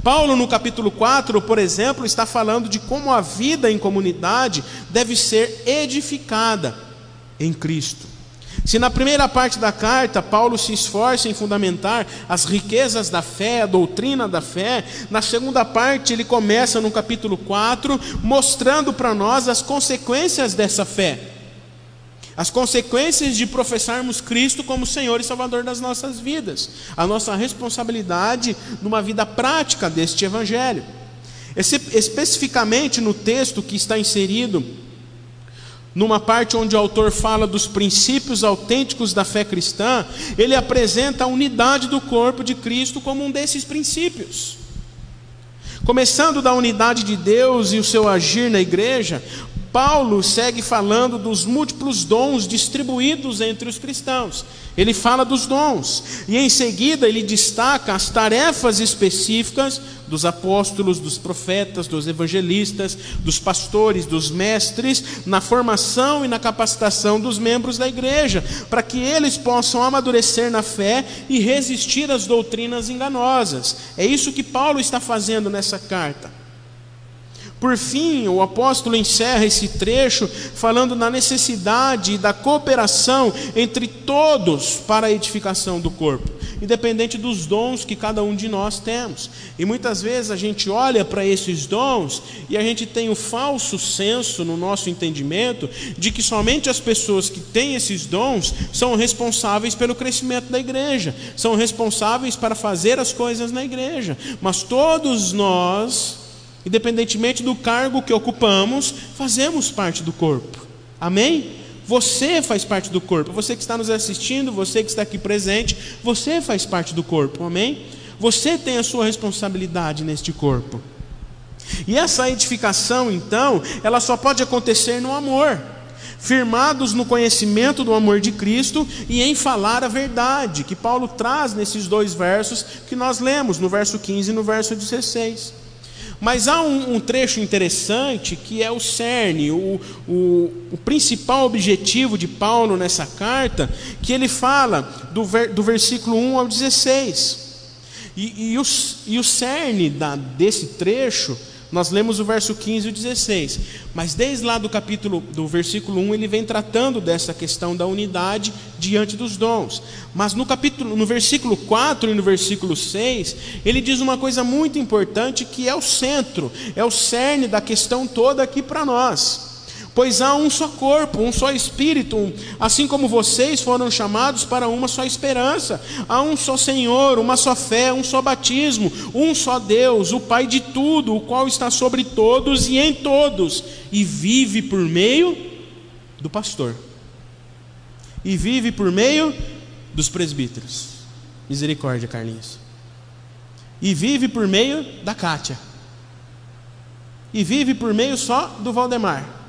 Paulo, 0.02 0.34
no 0.34 0.48
capítulo 0.48 0.90
4, 0.90 1.40
por 1.42 1.58
exemplo, 1.58 2.04
está 2.04 2.26
falando 2.26 2.68
de 2.68 2.80
como 2.80 3.12
a 3.12 3.20
vida 3.20 3.70
em 3.70 3.78
comunidade 3.78 4.64
deve 4.90 5.14
ser 5.14 5.62
edificada 5.66 6.76
em 7.38 7.52
Cristo. 7.52 8.11
Se 8.64 8.78
na 8.78 8.90
primeira 8.90 9.28
parte 9.28 9.58
da 9.58 9.72
carta 9.72 10.22
Paulo 10.22 10.56
se 10.56 10.72
esforça 10.72 11.28
em 11.28 11.34
fundamentar 11.34 12.06
as 12.28 12.44
riquezas 12.44 13.10
da 13.10 13.20
fé, 13.20 13.62
a 13.62 13.66
doutrina 13.66 14.28
da 14.28 14.40
fé, 14.40 14.84
na 15.10 15.20
segunda 15.20 15.64
parte 15.64 16.12
ele 16.12 16.24
começa 16.24 16.80
no 16.80 16.90
capítulo 16.90 17.36
4 17.36 18.00
mostrando 18.22 18.92
para 18.92 19.14
nós 19.14 19.48
as 19.48 19.62
consequências 19.62 20.54
dessa 20.54 20.84
fé. 20.84 21.18
As 22.36 22.50
consequências 22.50 23.36
de 23.36 23.46
professarmos 23.46 24.20
Cristo 24.20 24.64
como 24.64 24.86
Senhor 24.86 25.20
e 25.20 25.24
Salvador 25.24 25.64
das 25.64 25.80
nossas 25.80 26.18
vidas, 26.18 26.70
a 26.96 27.06
nossa 27.06 27.34
responsabilidade 27.34 28.56
numa 28.80 29.02
vida 29.02 29.26
prática 29.26 29.90
deste 29.90 30.24
Evangelho. 30.24 30.82
Esse, 31.54 31.76
especificamente 31.92 33.00
no 33.00 33.12
texto 33.12 33.60
que 33.60 33.76
está 33.76 33.98
inserido 33.98 34.64
numa 35.94 36.18
parte 36.18 36.56
onde 36.56 36.74
o 36.74 36.78
autor 36.78 37.10
fala 37.10 37.46
dos 37.46 37.66
princípios 37.66 38.42
autênticos 38.42 39.12
da 39.12 39.24
fé 39.24 39.44
cristã, 39.44 40.06
ele 40.38 40.54
apresenta 40.54 41.24
a 41.24 41.26
unidade 41.26 41.88
do 41.88 42.00
corpo 42.00 42.42
de 42.42 42.54
Cristo 42.54 43.00
como 43.00 43.24
um 43.24 43.30
desses 43.30 43.64
princípios. 43.64 44.56
Começando 45.84 46.40
da 46.40 46.54
unidade 46.54 47.02
de 47.02 47.16
Deus 47.16 47.72
e 47.72 47.78
o 47.78 47.84
seu 47.84 48.08
agir 48.08 48.48
na 48.48 48.60
igreja, 48.60 49.22
Paulo 49.72 50.22
segue 50.22 50.60
falando 50.60 51.18
dos 51.18 51.46
múltiplos 51.46 52.04
dons 52.04 52.46
distribuídos 52.46 53.40
entre 53.40 53.68
os 53.70 53.78
cristãos. 53.78 54.44
Ele 54.76 54.92
fala 54.92 55.24
dos 55.24 55.46
dons 55.46 56.24
e 56.28 56.36
em 56.36 56.48
seguida 56.50 57.08
ele 57.08 57.22
destaca 57.22 57.94
as 57.94 58.10
tarefas 58.10 58.80
específicas 58.80 59.80
dos 60.06 60.26
apóstolos, 60.26 60.98
dos 60.98 61.16
profetas, 61.16 61.86
dos 61.86 62.06
evangelistas, 62.06 62.96
dos 63.20 63.38
pastores, 63.38 64.04
dos 64.04 64.30
mestres, 64.30 65.24
na 65.24 65.40
formação 65.40 66.22
e 66.22 66.28
na 66.28 66.38
capacitação 66.38 67.18
dos 67.18 67.38
membros 67.38 67.78
da 67.78 67.88
igreja, 67.88 68.44
para 68.68 68.82
que 68.82 68.98
eles 68.98 69.38
possam 69.38 69.82
amadurecer 69.82 70.50
na 70.50 70.62
fé 70.62 71.02
e 71.30 71.38
resistir 71.38 72.10
às 72.10 72.26
doutrinas 72.26 72.90
enganosas. 72.90 73.76
É 73.96 74.04
isso 74.04 74.32
que 74.32 74.42
Paulo 74.42 74.78
está 74.78 75.00
fazendo 75.00 75.48
nessa 75.48 75.78
carta. 75.78 76.41
Por 77.62 77.78
fim, 77.78 78.26
o 78.26 78.42
apóstolo 78.42 78.96
encerra 78.96 79.46
esse 79.46 79.68
trecho 79.68 80.26
falando 80.26 80.96
na 80.96 81.08
necessidade 81.08 82.18
da 82.18 82.32
cooperação 82.32 83.32
entre 83.54 83.86
todos 83.86 84.80
para 84.84 85.06
a 85.06 85.12
edificação 85.12 85.78
do 85.78 85.88
corpo, 85.88 86.28
independente 86.60 87.16
dos 87.16 87.46
dons 87.46 87.84
que 87.84 87.94
cada 87.94 88.20
um 88.20 88.34
de 88.34 88.48
nós 88.48 88.80
temos. 88.80 89.30
E 89.56 89.64
muitas 89.64 90.02
vezes 90.02 90.32
a 90.32 90.36
gente 90.36 90.68
olha 90.68 91.04
para 91.04 91.24
esses 91.24 91.64
dons 91.64 92.20
e 92.50 92.56
a 92.56 92.62
gente 92.62 92.84
tem 92.84 93.08
o 93.10 93.14
falso 93.14 93.78
senso 93.78 94.44
no 94.44 94.56
nosso 94.56 94.90
entendimento 94.90 95.70
de 95.96 96.10
que 96.10 96.20
somente 96.20 96.68
as 96.68 96.80
pessoas 96.80 97.30
que 97.30 97.38
têm 97.38 97.76
esses 97.76 98.06
dons 98.06 98.52
são 98.72 98.96
responsáveis 98.96 99.76
pelo 99.76 99.94
crescimento 99.94 100.50
da 100.50 100.58
igreja, 100.58 101.14
são 101.36 101.54
responsáveis 101.54 102.34
para 102.34 102.56
fazer 102.56 102.98
as 102.98 103.12
coisas 103.12 103.52
na 103.52 103.64
igreja. 103.64 104.18
Mas 104.40 104.64
todos 104.64 105.32
nós 105.32 106.21
Independentemente 106.64 107.42
do 107.42 107.54
cargo 107.54 108.02
que 108.02 108.12
ocupamos, 108.12 108.94
fazemos 109.16 109.70
parte 109.70 110.02
do 110.02 110.12
corpo. 110.12 110.66
Amém? 111.00 111.56
Você 111.86 112.40
faz 112.40 112.64
parte 112.64 112.90
do 112.90 113.00
corpo. 113.00 113.32
Você 113.32 113.56
que 113.56 113.62
está 113.62 113.76
nos 113.76 113.90
assistindo, 113.90 114.52
você 114.52 114.82
que 114.82 114.90
está 114.90 115.02
aqui 115.02 115.18
presente, 115.18 115.76
você 116.02 116.40
faz 116.40 116.64
parte 116.64 116.94
do 116.94 117.02
corpo. 117.02 117.44
Amém? 117.44 117.84
Você 118.20 118.56
tem 118.56 118.78
a 118.78 118.84
sua 118.84 119.04
responsabilidade 119.04 120.04
neste 120.04 120.32
corpo. 120.32 120.80
E 121.86 121.96
essa 121.96 122.30
edificação, 122.30 123.10
então, 123.10 123.60
ela 123.82 124.00
só 124.00 124.16
pode 124.16 124.42
acontecer 124.42 125.00
no 125.00 125.12
amor, 125.12 125.60
firmados 126.18 126.92
no 126.92 127.04
conhecimento 127.04 127.82
do 127.82 127.94
amor 127.94 128.20
de 128.20 128.30
Cristo 128.30 128.86
e 129.08 129.22
em 129.22 129.34
falar 129.34 129.82
a 129.82 129.88
verdade, 129.88 130.62
que 130.62 130.76
Paulo 130.76 131.08
traz 131.08 131.54
nesses 131.54 131.88
dois 131.88 132.14
versos 132.14 132.64
que 132.88 132.94
nós 132.94 133.18
lemos, 133.18 133.58
no 133.58 133.68
verso 133.68 133.98
15 133.98 134.30
e 134.30 134.34
no 134.34 134.44
verso 134.44 134.76
16. 134.76 135.61
Mas 136.22 136.46
há 136.46 136.62
um, 136.62 136.94
um, 136.94 137.00
trecho 137.00 137.40
interessante 137.40 138.36
que 138.36 138.62
é 138.62 138.70
o 138.70 138.78
cerne, 138.78 139.50
o, 139.50 139.80
o, 140.06 140.52
o, 140.70 140.78
principal 140.84 141.46
objetivo 141.46 142.16
de 142.16 142.28
Paulo 142.28 142.76
nessa 142.76 143.04
carta, 143.04 143.68
que 144.00 144.12
ele 144.12 144.28
fala 144.28 144.82
do, 145.10 145.24
ver, 145.24 145.48
do 145.48 145.64
versículo 145.64 146.16
1 146.16 146.38
ao 146.38 146.46
16. 146.46 147.38
E, 148.16 148.52
e, 148.52 148.56
o, 148.56 148.62
e 149.08 149.18
o 149.18 149.24
cerne 149.24 149.90
da, 149.90 150.14
desse 150.14 150.66
trecho 150.78 151.36
nós 151.72 151.90
lemos 151.90 152.20
o 152.20 152.24
verso 152.24 152.54
15 152.54 152.86
e 152.86 152.90
o 152.90 152.92
16, 152.92 153.60
mas 153.94 154.12
desde 154.12 154.44
lá 154.44 154.58
do 154.58 154.68
capítulo, 154.68 155.20
do 155.32 155.46
versículo 155.46 156.00
1, 156.02 156.14
ele 156.14 156.28
vem 156.28 156.44
tratando 156.44 157.00
dessa 157.00 157.32
questão 157.32 157.74
da 157.74 157.86
unidade 157.86 158.52
diante 158.78 159.16
dos 159.16 159.38
dons. 159.38 159.82
Mas 160.14 160.34
no 160.34 160.44
capítulo, 160.44 160.94
no 160.94 161.06
versículo 161.06 161.56
4 161.56 162.10
e 162.10 162.14
no 162.14 162.22
versículo 162.22 162.76
6, 162.76 163.36
ele 163.64 163.80
diz 163.80 164.00
uma 164.00 164.18
coisa 164.18 164.44
muito 164.44 164.78
importante 164.78 165.46
que 165.46 165.66
é 165.66 165.74
o 165.74 165.80
centro, 165.80 166.52
é 166.76 166.84
o 166.84 166.90
cerne 166.90 167.48
da 167.48 167.60
questão 167.60 168.06
toda 168.06 168.42
aqui 168.42 168.60
para 168.60 168.84
nós. 168.84 169.51
Pois 169.94 170.22
há 170.22 170.34
um 170.34 170.48
só 170.48 170.68
corpo, 170.68 171.20
um 171.20 171.30
só 171.30 171.52
espírito, 171.52 172.32
assim 172.58 172.88
como 172.88 173.06
vocês 173.06 173.60
foram 173.60 173.90
chamados 173.90 174.42
para 174.42 174.66
uma 174.66 174.88
só 174.88 175.04
esperança. 175.04 175.82
Há 176.08 176.22
um 176.22 176.34
só 176.34 176.56
Senhor, 176.56 177.18
uma 177.18 177.36
só 177.36 177.54
fé, 177.54 177.92
um 177.92 178.02
só 178.02 178.22
batismo, 178.22 178.90
um 179.14 179.34
só 179.34 179.58
Deus, 179.58 180.12
o 180.12 180.20
Pai 180.20 180.46
de 180.46 180.60
tudo, 180.60 181.14
o 181.14 181.20
qual 181.20 181.46
está 181.46 181.70
sobre 181.70 182.04
todos 182.04 182.68
e 182.68 182.78
em 182.78 182.94
todos, 182.94 183.62
e 183.90 184.02
vive 184.02 184.62
por 184.62 184.78
meio 184.78 185.36
do 186.18 186.30
pastor. 186.30 186.74
E 188.24 188.34
vive 188.34 188.72
por 188.72 188.90
meio 188.90 189.34
dos 189.92 190.08
presbíteros. 190.08 190.86
Misericórdia, 191.50 192.08
Carlinhos. 192.08 192.56
E 193.80 193.92
vive 193.92 194.26
por 194.26 194.48
meio 194.48 194.86
da 195.04 195.14
Cátia. 195.14 195.58
E 197.34 197.44
vive 197.44 197.74
por 197.74 197.92
meio 197.92 198.16
só 198.16 198.46
do 198.60 198.72
Valdemar 198.72 199.41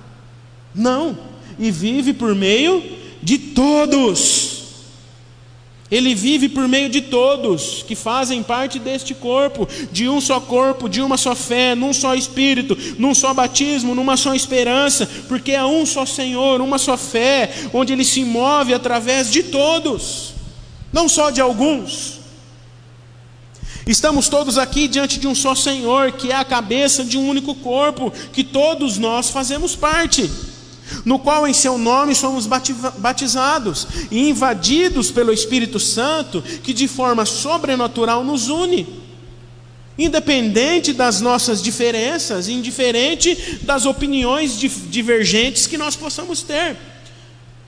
não, 0.73 1.17
e 1.59 1.69
vive 1.69 2.13
por 2.13 2.33
meio 2.33 2.83
de 3.21 3.37
todos. 3.37 4.63
Ele 5.91 6.15
vive 6.15 6.49
por 6.49 6.67
meio 6.67 6.89
de 6.89 7.01
todos 7.01 7.83
que 7.87 7.95
fazem 7.95 8.41
parte 8.41 8.79
deste 8.79 9.13
corpo, 9.13 9.67
de 9.91 10.09
um 10.09 10.19
só 10.19 10.39
corpo, 10.39 10.89
de 10.89 11.01
uma 11.01 11.17
só 11.17 11.35
fé, 11.35 11.75
num 11.75 11.93
só 11.93 12.15
espírito, 12.15 12.75
num 12.97 13.13
só 13.13 13.31
batismo, 13.31 13.93
numa 13.93 14.17
só 14.17 14.33
esperança, 14.33 15.07
porque 15.27 15.51
é 15.51 15.63
um 15.63 15.85
só 15.85 16.03
Senhor, 16.03 16.61
uma 16.61 16.79
só 16.79 16.97
fé, 16.97 17.51
onde 17.71 17.93
ele 17.93 18.03
se 18.03 18.23
move 18.25 18.73
através 18.73 19.31
de 19.31 19.43
todos, 19.43 20.33
não 20.91 21.07
só 21.07 21.29
de 21.29 21.39
alguns. 21.39 22.21
Estamos 23.85 24.29
todos 24.29 24.57
aqui 24.57 24.87
diante 24.87 25.19
de 25.19 25.27
um 25.27 25.35
só 25.35 25.53
Senhor, 25.53 26.13
que 26.13 26.31
é 26.31 26.35
a 26.35 26.45
cabeça 26.45 27.03
de 27.03 27.19
um 27.19 27.29
único 27.29 27.53
corpo, 27.53 28.11
que 28.31 28.43
todos 28.43 28.97
nós 28.97 29.29
fazemos 29.29 29.75
parte 29.75 30.27
no 31.05 31.19
qual 31.19 31.47
em 31.47 31.53
seu 31.53 31.77
nome 31.77 32.15
somos 32.15 32.47
batizados 32.97 33.87
e 34.11 34.29
invadidos 34.29 35.11
pelo 35.11 35.33
Espírito 35.33 35.79
Santo, 35.79 36.41
que 36.41 36.73
de 36.73 36.87
forma 36.87 37.25
sobrenatural 37.25 38.23
nos 38.23 38.49
une. 38.49 39.01
Independente 39.97 40.91
das 40.91 41.21
nossas 41.21 41.61
diferenças, 41.61 42.47
indiferente 42.47 43.59
das 43.61 43.85
opiniões 43.85 44.57
divergentes 44.57 45.67
que 45.67 45.77
nós 45.77 45.95
possamos 45.95 46.41
ter. 46.41 46.75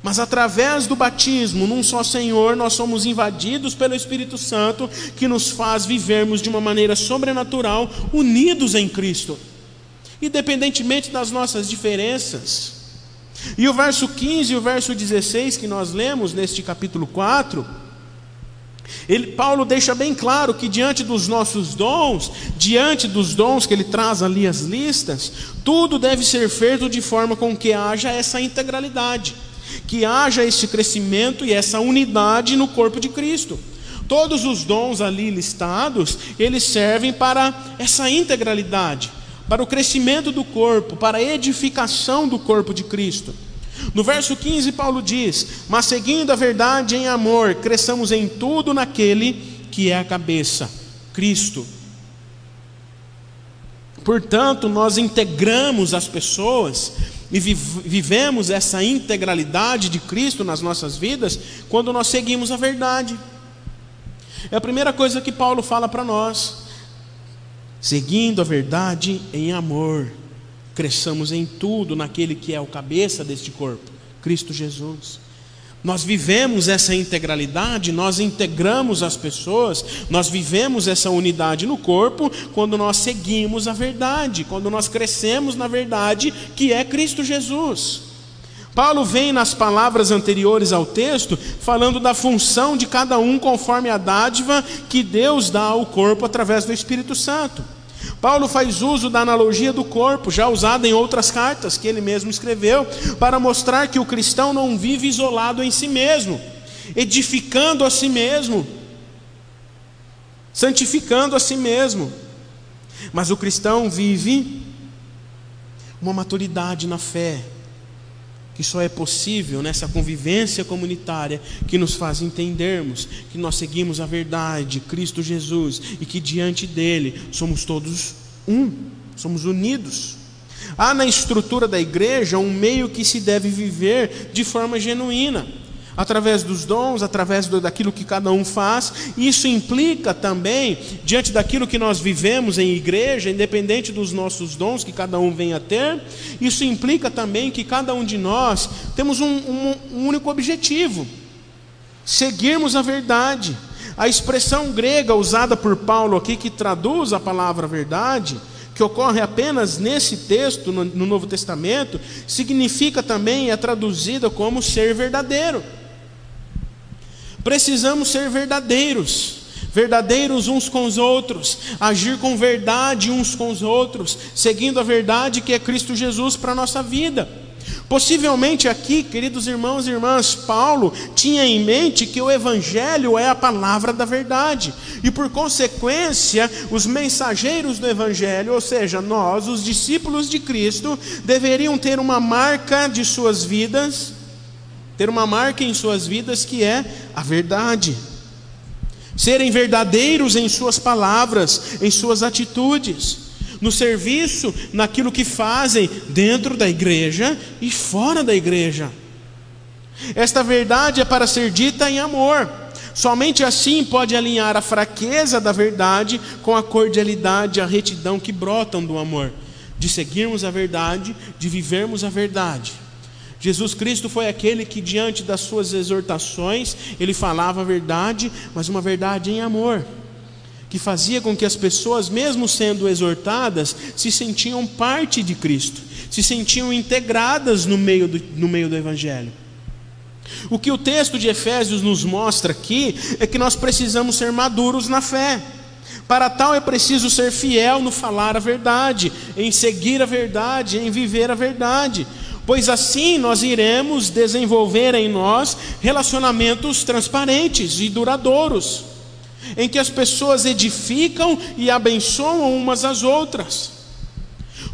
Mas 0.01 0.19
através 0.19 0.85
do 0.85 0.95
batismo 0.95 1.65
num 1.65 1.81
só 1.81 2.03
Senhor, 2.03 2.55
nós 2.55 2.73
somos 2.73 3.07
invadidos 3.07 3.73
pelo 3.73 3.95
Espírito 3.95 4.37
Santo, 4.37 4.87
que 5.15 5.27
nos 5.27 5.49
faz 5.49 5.85
vivermos 5.85 6.43
de 6.43 6.49
uma 6.49 6.61
maneira 6.61 6.95
sobrenatural, 6.95 7.89
unidos 8.13 8.75
em 8.75 8.87
Cristo. 8.87 9.35
Independentemente 10.21 11.09
das 11.09 11.31
nossas 11.31 11.67
diferenças, 11.67 12.74
e 13.57 13.67
o 13.67 13.73
verso 13.73 14.07
15 14.07 14.53
e 14.53 14.55
o 14.55 14.61
verso 14.61 14.95
16 14.95 15.57
que 15.57 15.67
nós 15.67 15.91
lemos 15.91 16.33
neste 16.33 16.63
capítulo 16.63 17.05
4, 17.07 17.65
ele, 19.09 19.27
Paulo 19.27 19.65
deixa 19.65 19.95
bem 19.95 20.13
claro 20.13 20.53
que 20.53 20.67
diante 20.67 21.03
dos 21.03 21.27
nossos 21.27 21.73
dons, 21.73 22.31
diante 22.57 23.07
dos 23.07 23.33
dons 23.33 23.65
que 23.65 23.73
ele 23.73 23.83
traz 23.83 24.21
ali 24.21 24.47
as 24.47 24.61
listas, 24.61 25.31
tudo 25.63 25.97
deve 25.97 26.23
ser 26.23 26.49
feito 26.49 26.89
de 26.89 27.01
forma 27.01 27.35
com 27.35 27.55
que 27.55 27.73
haja 27.73 28.09
essa 28.09 28.39
integralidade, 28.39 29.35
que 29.87 30.05
haja 30.05 30.43
esse 30.43 30.67
crescimento 30.67 31.43
e 31.45 31.53
essa 31.53 31.79
unidade 31.79 32.55
no 32.55 32.67
corpo 32.67 32.99
de 32.99 33.09
Cristo. 33.09 33.59
Todos 34.07 34.45
os 34.45 34.63
dons 34.63 35.01
ali 35.01 35.31
listados, 35.31 36.17
eles 36.37 36.63
servem 36.63 37.11
para 37.11 37.75
essa 37.79 38.07
integralidade 38.09 39.11
para 39.47 39.61
o 39.61 39.67
crescimento 39.67 40.31
do 40.31 40.43
corpo, 40.43 40.95
para 40.95 41.17
a 41.17 41.21
edificação 41.21 42.27
do 42.27 42.39
corpo 42.39 42.73
de 42.73 42.83
Cristo. 42.83 43.33
No 43.93 44.03
verso 44.03 44.35
15, 44.35 44.71
Paulo 44.71 45.01
diz: 45.01 45.47
Mas 45.69 45.85
seguindo 45.85 46.31
a 46.31 46.35
verdade 46.35 46.95
em 46.95 47.07
amor, 47.07 47.55
cresçamos 47.55 48.11
em 48.11 48.27
tudo 48.27 48.73
naquele 48.73 49.33
que 49.71 49.91
é 49.91 49.99
a 49.99 50.05
cabeça, 50.05 50.69
Cristo. 51.13 51.65
Portanto, 54.03 54.69
nós 54.69 54.97
integramos 54.97 55.93
as 55.93 56.07
pessoas 56.07 56.93
e 57.31 57.39
vivemos 57.39 58.49
essa 58.49 58.83
integralidade 58.83 59.89
de 59.89 59.99
Cristo 59.99 60.43
nas 60.43 60.61
nossas 60.61 60.95
vidas 60.95 61.37
quando 61.67 61.91
nós 61.91 62.07
seguimos 62.07 62.51
a 62.51 62.57
verdade. 62.57 63.17
É 64.51 64.55
a 64.55 64.61
primeira 64.61 64.93
coisa 64.93 65.19
que 65.19 65.31
Paulo 65.31 65.63
fala 65.63 65.89
para 65.89 66.03
nós 66.03 66.64
seguindo 67.85 68.41
a 68.41 68.43
verdade 68.43 69.21
em 69.31 69.53
amor, 69.53 70.11
cresçamos 70.73 71.31
em 71.31 71.45
tudo 71.45 71.95
naquele 71.95 72.33
que 72.33 72.51
é 72.51 72.59
o 72.59 72.65
cabeça 72.65 73.23
deste 73.23 73.51
corpo, 73.51 73.91
Cristo 74.23 74.51
Jesus. 74.51 75.19
Nós 75.83 76.03
vivemos 76.03 76.67
essa 76.67 76.95
integralidade, 76.95 77.91
nós 77.91 78.19
integramos 78.19 79.03
as 79.03 79.15
pessoas, 79.15 79.85
nós 80.09 80.27
vivemos 80.27 80.87
essa 80.87 81.11
unidade 81.11 81.67
no 81.67 81.77
corpo 81.77 82.31
quando 82.55 82.75
nós 82.75 82.97
seguimos 82.97 83.67
a 83.67 83.73
verdade, 83.73 84.45
quando 84.45 84.71
nós 84.71 84.87
crescemos 84.87 85.55
na 85.55 85.67
verdade 85.67 86.33
que 86.55 86.73
é 86.73 86.83
Cristo 86.83 87.23
Jesus. 87.23 88.01
Paulo 88.73 89.05
vem 89.05 89.31
nas 89.31 89.53
palavras 89.53 90.09
anteriores 90.09 90.73
ao 90.73 90.87
texto 90.87 91.37
falando 91.37 91.99
da 91.99 92.15
função 92.15 92.75
de 92.75 92.87
cada 92.87 93.19
um 93.19 93.37
conforme 93.37 93.91
a 93.91 93.99
dádiva 93.99 94.65
que 94.89 95.03
Deus 95.03 95.51
dá 95.51 95.61
ao 95.61 95.85
corpo 95.85 96.25
através 96.25 96.65
do 96.65 96.73
Espírito 96.73 97.13
Santo. 97.13 97.74
Paulo 98.21 98.47
faz 98.47 98.81
uso 98.81 99.09
da 99.09 99.21
analogia 99.21 99.71
do 99.71 99.83
corpo, 99.83 100.31
já 100.31 100.47
usada 100.47 100.87
em 100.87 100.93
outras 100.93 101.31
cartas 101.31 101.77
que 101.77 101.87
ele 101.87 102.01
mesmo 102.01 102.29
escreveu, 102.29 102.85
para 103.19 103.39
mostrar 103.39 103.87
que 103.87 103.99
o 103.99 104.05
cristão 104.05 104.53
não 104.53 104.77
vive 104.77 105.07
isolado 105.07 105.63
em 105.63 105.71
si 105.71 105.87
mesmo, 105.87 106.39
edificando 106.95 107.83
a 107.83 107.89
si 107.89 108.09
mesmo, 108.09 108.65
santificando 110.53 111.35
a 111.35 111.39
si 111.39 111.55
mesmo, 111.55 112.11
mas 113.11 113.29
o 113.29 113.37
cristão 113.37 113.89
vive 113.89 114.63
uma 116.01 116.13
maturidade 116.13 116.87
na 116.87 116.97
fé, 116.97 117.43
que 118.55 118.63
só 118.63 118.81
é 118.81 118.89
possível 118.89 119.61
nessa 119.61 119.87
convivência 119.87 120.63
comunitária 120.63 121.41
que 121.67 121.77
nos 121.77 121.93
faz 121.93 122.21
entendermos 122.21 123.07
que 123.31 123.37
nós 123.37 123.55
seguimos 123.55 123.99
a 123.99 124.05
verdade, 124.05 124.79
Cristo 124.79 125.21
Jesus, 125.21 125.81
e 125.99 126.05
que 126.05 126.19
diante 126.19 126.65
dele 126.65 127.19
somos 127.31 127.65
todos 127.65 128.15
um, 128.47 128.71
somos 129.15 129.45
unidos. 129.45 130.15
Há 130.77 130.93
na 130.93 131.05
estrutura 131.05 131.67
da 131.67 131.79
igreja 131.79 132.37
um 132.37 132.51
meio 132.51 132.89
que 132.89 133.03
se 133.03 133.19
deve 133.19 133.49
viver 133.49 134.31
de 134.33 134.43
forma 134.43 134.79
genuína 134.79 135.45
através 135.97 136.43
dos 136.43 136.65
dons, 136.65 137.01
através 137.01 137.47
do, 137.47 137.61
daquilo 137.61 137.91
que 137.91 138.03
cada 138.03 138.31
um 138.31 138.43
faz. 138.43 138.93
Isso 139.17 139.47
implica 139.47 140.13
também, 140.13 140.77
diante 141.03 141.31
daquilo 141.31 141.67
que 141.67 141.77
nós 141.77 141.99
vivemos 141.99 142.57
em 142.57 142.71
igreja, 142.71 143.29
independente 143.29 143.91
dos 143.91 144.11
nossos 144.11 144.55
dons 144.55 144.83
que 144.83 144.91
cada 144.91 145.19
um 145.19 145.33
venha 145.33 145.57
a 145.57 145.59
ter, 145.59 146.01
isso 146.41 146.63
implica 146.63 147.09
também 147.09 147.51
que 147.51 147.63
cada 147.63 147.93
um 147.93 148.03
de 148.03 148.17
nós 148.17 148.69
temos 148.95 149.19
um, 149.19 149.25
um, 149.25 149.75
um 149.93 150.07
único 150.07 150.29
objetivo: 150.29 151.07
seguirmos 152.03 152.75
a 152.75 152.81
verdade. 152.81 153.57
A 153.97 154.09
expressão 154.09 154.71
grega 154.71 155.15
usada 155.15 155.55
por 155.55 155.77
Paulo 155.77 156.17
aqui, 156.17 156.35
que 156.35 156.49
traduz 156.49 157.13
a 157.13 157.19
palavra 157.19 157.65
verdade, 157.65 158.35
que 158.73 158.83
ocorre 158.83 159.21
apenas 159.21 159.77
nesse 159.77 160.17
texto, 160.17 160.69
no 160.69 161.05
Novo 161.05 161.25
Testamento, 161.25 161.97
significa 162.27 163.01
também, 163.01 163.51
é 163.51 163.55
traduzida 163.55 164.29
como 164.29 164.61
ser 164.61 164.93
verdadeiro. 164.93 165.63
Precisamos 167.45 168.07
ser 168.07 168.27
verdadeiros, 168.27 169.35
verdadeiros 169.71 170.47
uns 170.47 170.67
com 170.67 170.83
os 170.83 170.97
outros, 170.97 171.59
agir 171.79 172.17
com 172.17 172.35
verdade 172.35 173.11
uns 173.11 173.35
com 173.35 173.51
os 173.51 173.61
outros, 173.61 174.17
seguindo 174.33 174.79
a 174.79 174.83
verdade 174.83 175.41
que 175.41 175.53
é 175.53 175.59
Cristo 175.59 175.95
Jesus 175.95 176.35
para 176.35 176.53
a 176.53 176.55
nossa 176.55 176.81
vida. 176.81 177.29
Possivelmente 177.87 178.67
aqui, 178.67 179.03
queridos 179.03 179.45
irmãos 179.45 179.85
e 179.85 179.91
irmãs, 179.91 180.33
Paulo 180.33 180.91
tinha 181.15 181.45
em 181.45 181.63
mente 181.63 182.07
que 182.07 182.19
o 182.19 182.31
Evangelho 182.31 183.15
é 183.15 183.29
a 183.29 183.35
palavra 183.35 183.93
da 183.93 184.05
verdade, 184.05 184.73
e 185.03 185.11
por 185.11 185.29
consequência, 185.29 186.49
os 186.71 186.87
mensageiros 186.87 187.77
do 187.77 187.87
Evangelho, 187.87 188.55
ou 188.55 188.61
seja, 188.61 189.01
nós, 189.01 189.47
os 189.47 189.63
discípulos 189.63 190.31
de 190.31 190.39
Cristo, 190.39 190.97
deveriam 191.23 191.77
ter 191.77 191.99
uma 191.99 192.19
marca 192.19 192.87
de 192.87 193.05
suas 193.05 193.43
vidas 193.43 194.14
ter 194.97 195.09
uma 195.09 195.25
marca 195.25 195.63
em 195.63 195.73
suas 195.73 196.07
vidas 196.07 196.45
que 196.45 196.63
é 196.63 196.85
a 197.15 197.21
verdade. 197.21 197.95
Serem 199.15 199.51
verdadeiros 199.51 200.35
em 200.35 200.49
suas 200.49 200.77
palavras, 200.77 201.81
em 201.81 201.89
suas 201.89 202.21
atitudes, 202.21 203.17
no 203.61 203.71
serviço, 203.71 204.53
naquilo 204.73 205.11
que 205.11 205.23
fazem 205.23 205.89
dentro 206.09 206.57
da 206.57 206.67
igreja 206.67 207.37
e 207.61 207.71
fora 207.71 208.23
da 208.23 208.35
igreja. 208.35 208.91
Esta 210.13 210.43
verdade 210.43 211.01
é 211.01 211.05
para 211.05 211.25
ser 211.25 211.49
dita 211.49 211.89
em 211.89 211.99
amor. 211.99 212.49
Somente 212.93 213.43
assim 213.43 213.83
pode 213.83 214.15
alinhar 214.15 214.55
a 214.55 214.61
fraqueza 214.61 215.39
da 215.39 215.51
verdade 215.51 216.19
com 216.41 216.55
a 216.55 216.63
cordialidade 216.63 217.59
e 217.59 217.61
a 217.61 217.65
retidão 217.65 218.19
que 218.19 218.31
brotam 218.31 218.85
do 218.85 218.97
amor, 218.97 219.31
de 219.77 219.89
seguirmos 219.89 220.43
a 220.43 220.51
verdade, 220.51 221.15
de 221.37 221.49
vivermos 221.49 222.03
a 222.03 222.09
verdade. 222.09 222.84
Jesus 223.39 223.73
Cristo 223.73 224.09
foi 224.09 224.27
aquele 224.27 224.65
que, 224.65 224.81
diante 224.81 225.23
das 225.23 225.41
suas 225.41 225.73
exortações, 225.73 226.75
ele 226.99 227.13
falava 227.13 227.61
a 227.61 227.65
verdade, 227.65 228.31
mas 228.53 228.69
uma 228.69 228.81
verdade 228.81 229.31
em 229.31 229.41
amor, 229.41 229.85
que 230.69 230.79
fazia 230.79 231.21
com 231.21 231.35
que 231.35 231.45
as 231.45 231.55
pessoas, 231.55 232.09
mesmo 232.09 232.47
sendo 232.47 232.87
exortadas, 232.87 233.75
se 233.95 234.11
sentiam 234.11 234.65
parte 234.65 235.21
de 235.21 235.35
Cristo, 235.35 235.81
se 236.09 236.23
sentiam 236.23 236.71
integradas 236.71 237.65
no 237.65 237.77
meio 237.77 238.07
do, 238.07 238.21
no 238.35 238.47
meio 238.47 238.69
do 238.69 238.75
Evangelho. 238.75 239.31
O 240.49 240.57
que 240.57 240.71
o 240.71 240.77
texto 240.77 241.19
de 241.19 241.27
Efésios 241.27 241.81
nos 241.81 242.03
mostra 242.03 242.51
aqui 242.51 242.95
é 243.19 243.27
que 243.27 243.37
nós 243.37 243.55
precisamos 243.55 244.15
ser 244.15 244.31
maduros 244.31 244.87
na 244.87 245.01
fé. 245.01 245.39
Para 246.07 246.31
tal 246.31 246.55
é 246.55 246.59
preciso 246.59 247.11
ser 247.11 247.31
fiel 247.31 247.79
no 247.79 247.91
falar 247.91 248.35
a 248.35 248.39
verdade, 248.39 249.11
em 249.37 249.51
seguir 249.51 250.01
a 250.01 250.05
verdade, 250.05 250.79
em 250.79 250.89
viver 250.89 251.29
a 251.29 251.35
verdade 251.35 252.07
pois 252.45 252.69
assim 252.69 253.17
nós 253.17 253.43
iremos 253.43 254.09
desenvolver 254.09 254.93
em 254.93 255.09
nós 255.09 255.57
relacionamentos 255.81 256.83
transparentes 256.83 257.79
e 257.79 257.89
duradouros, 257.89 258.85
em 259.57 259.67
que 259.67 259.79
as 259.79 259.89
pessoas 259.89 260.45
edificam 260.45 261.37
e 261.57 261.69
abençoam 261.69 262.55
umas 262.55 262.83
às 262.83 263.03
outras. 263.03 263.71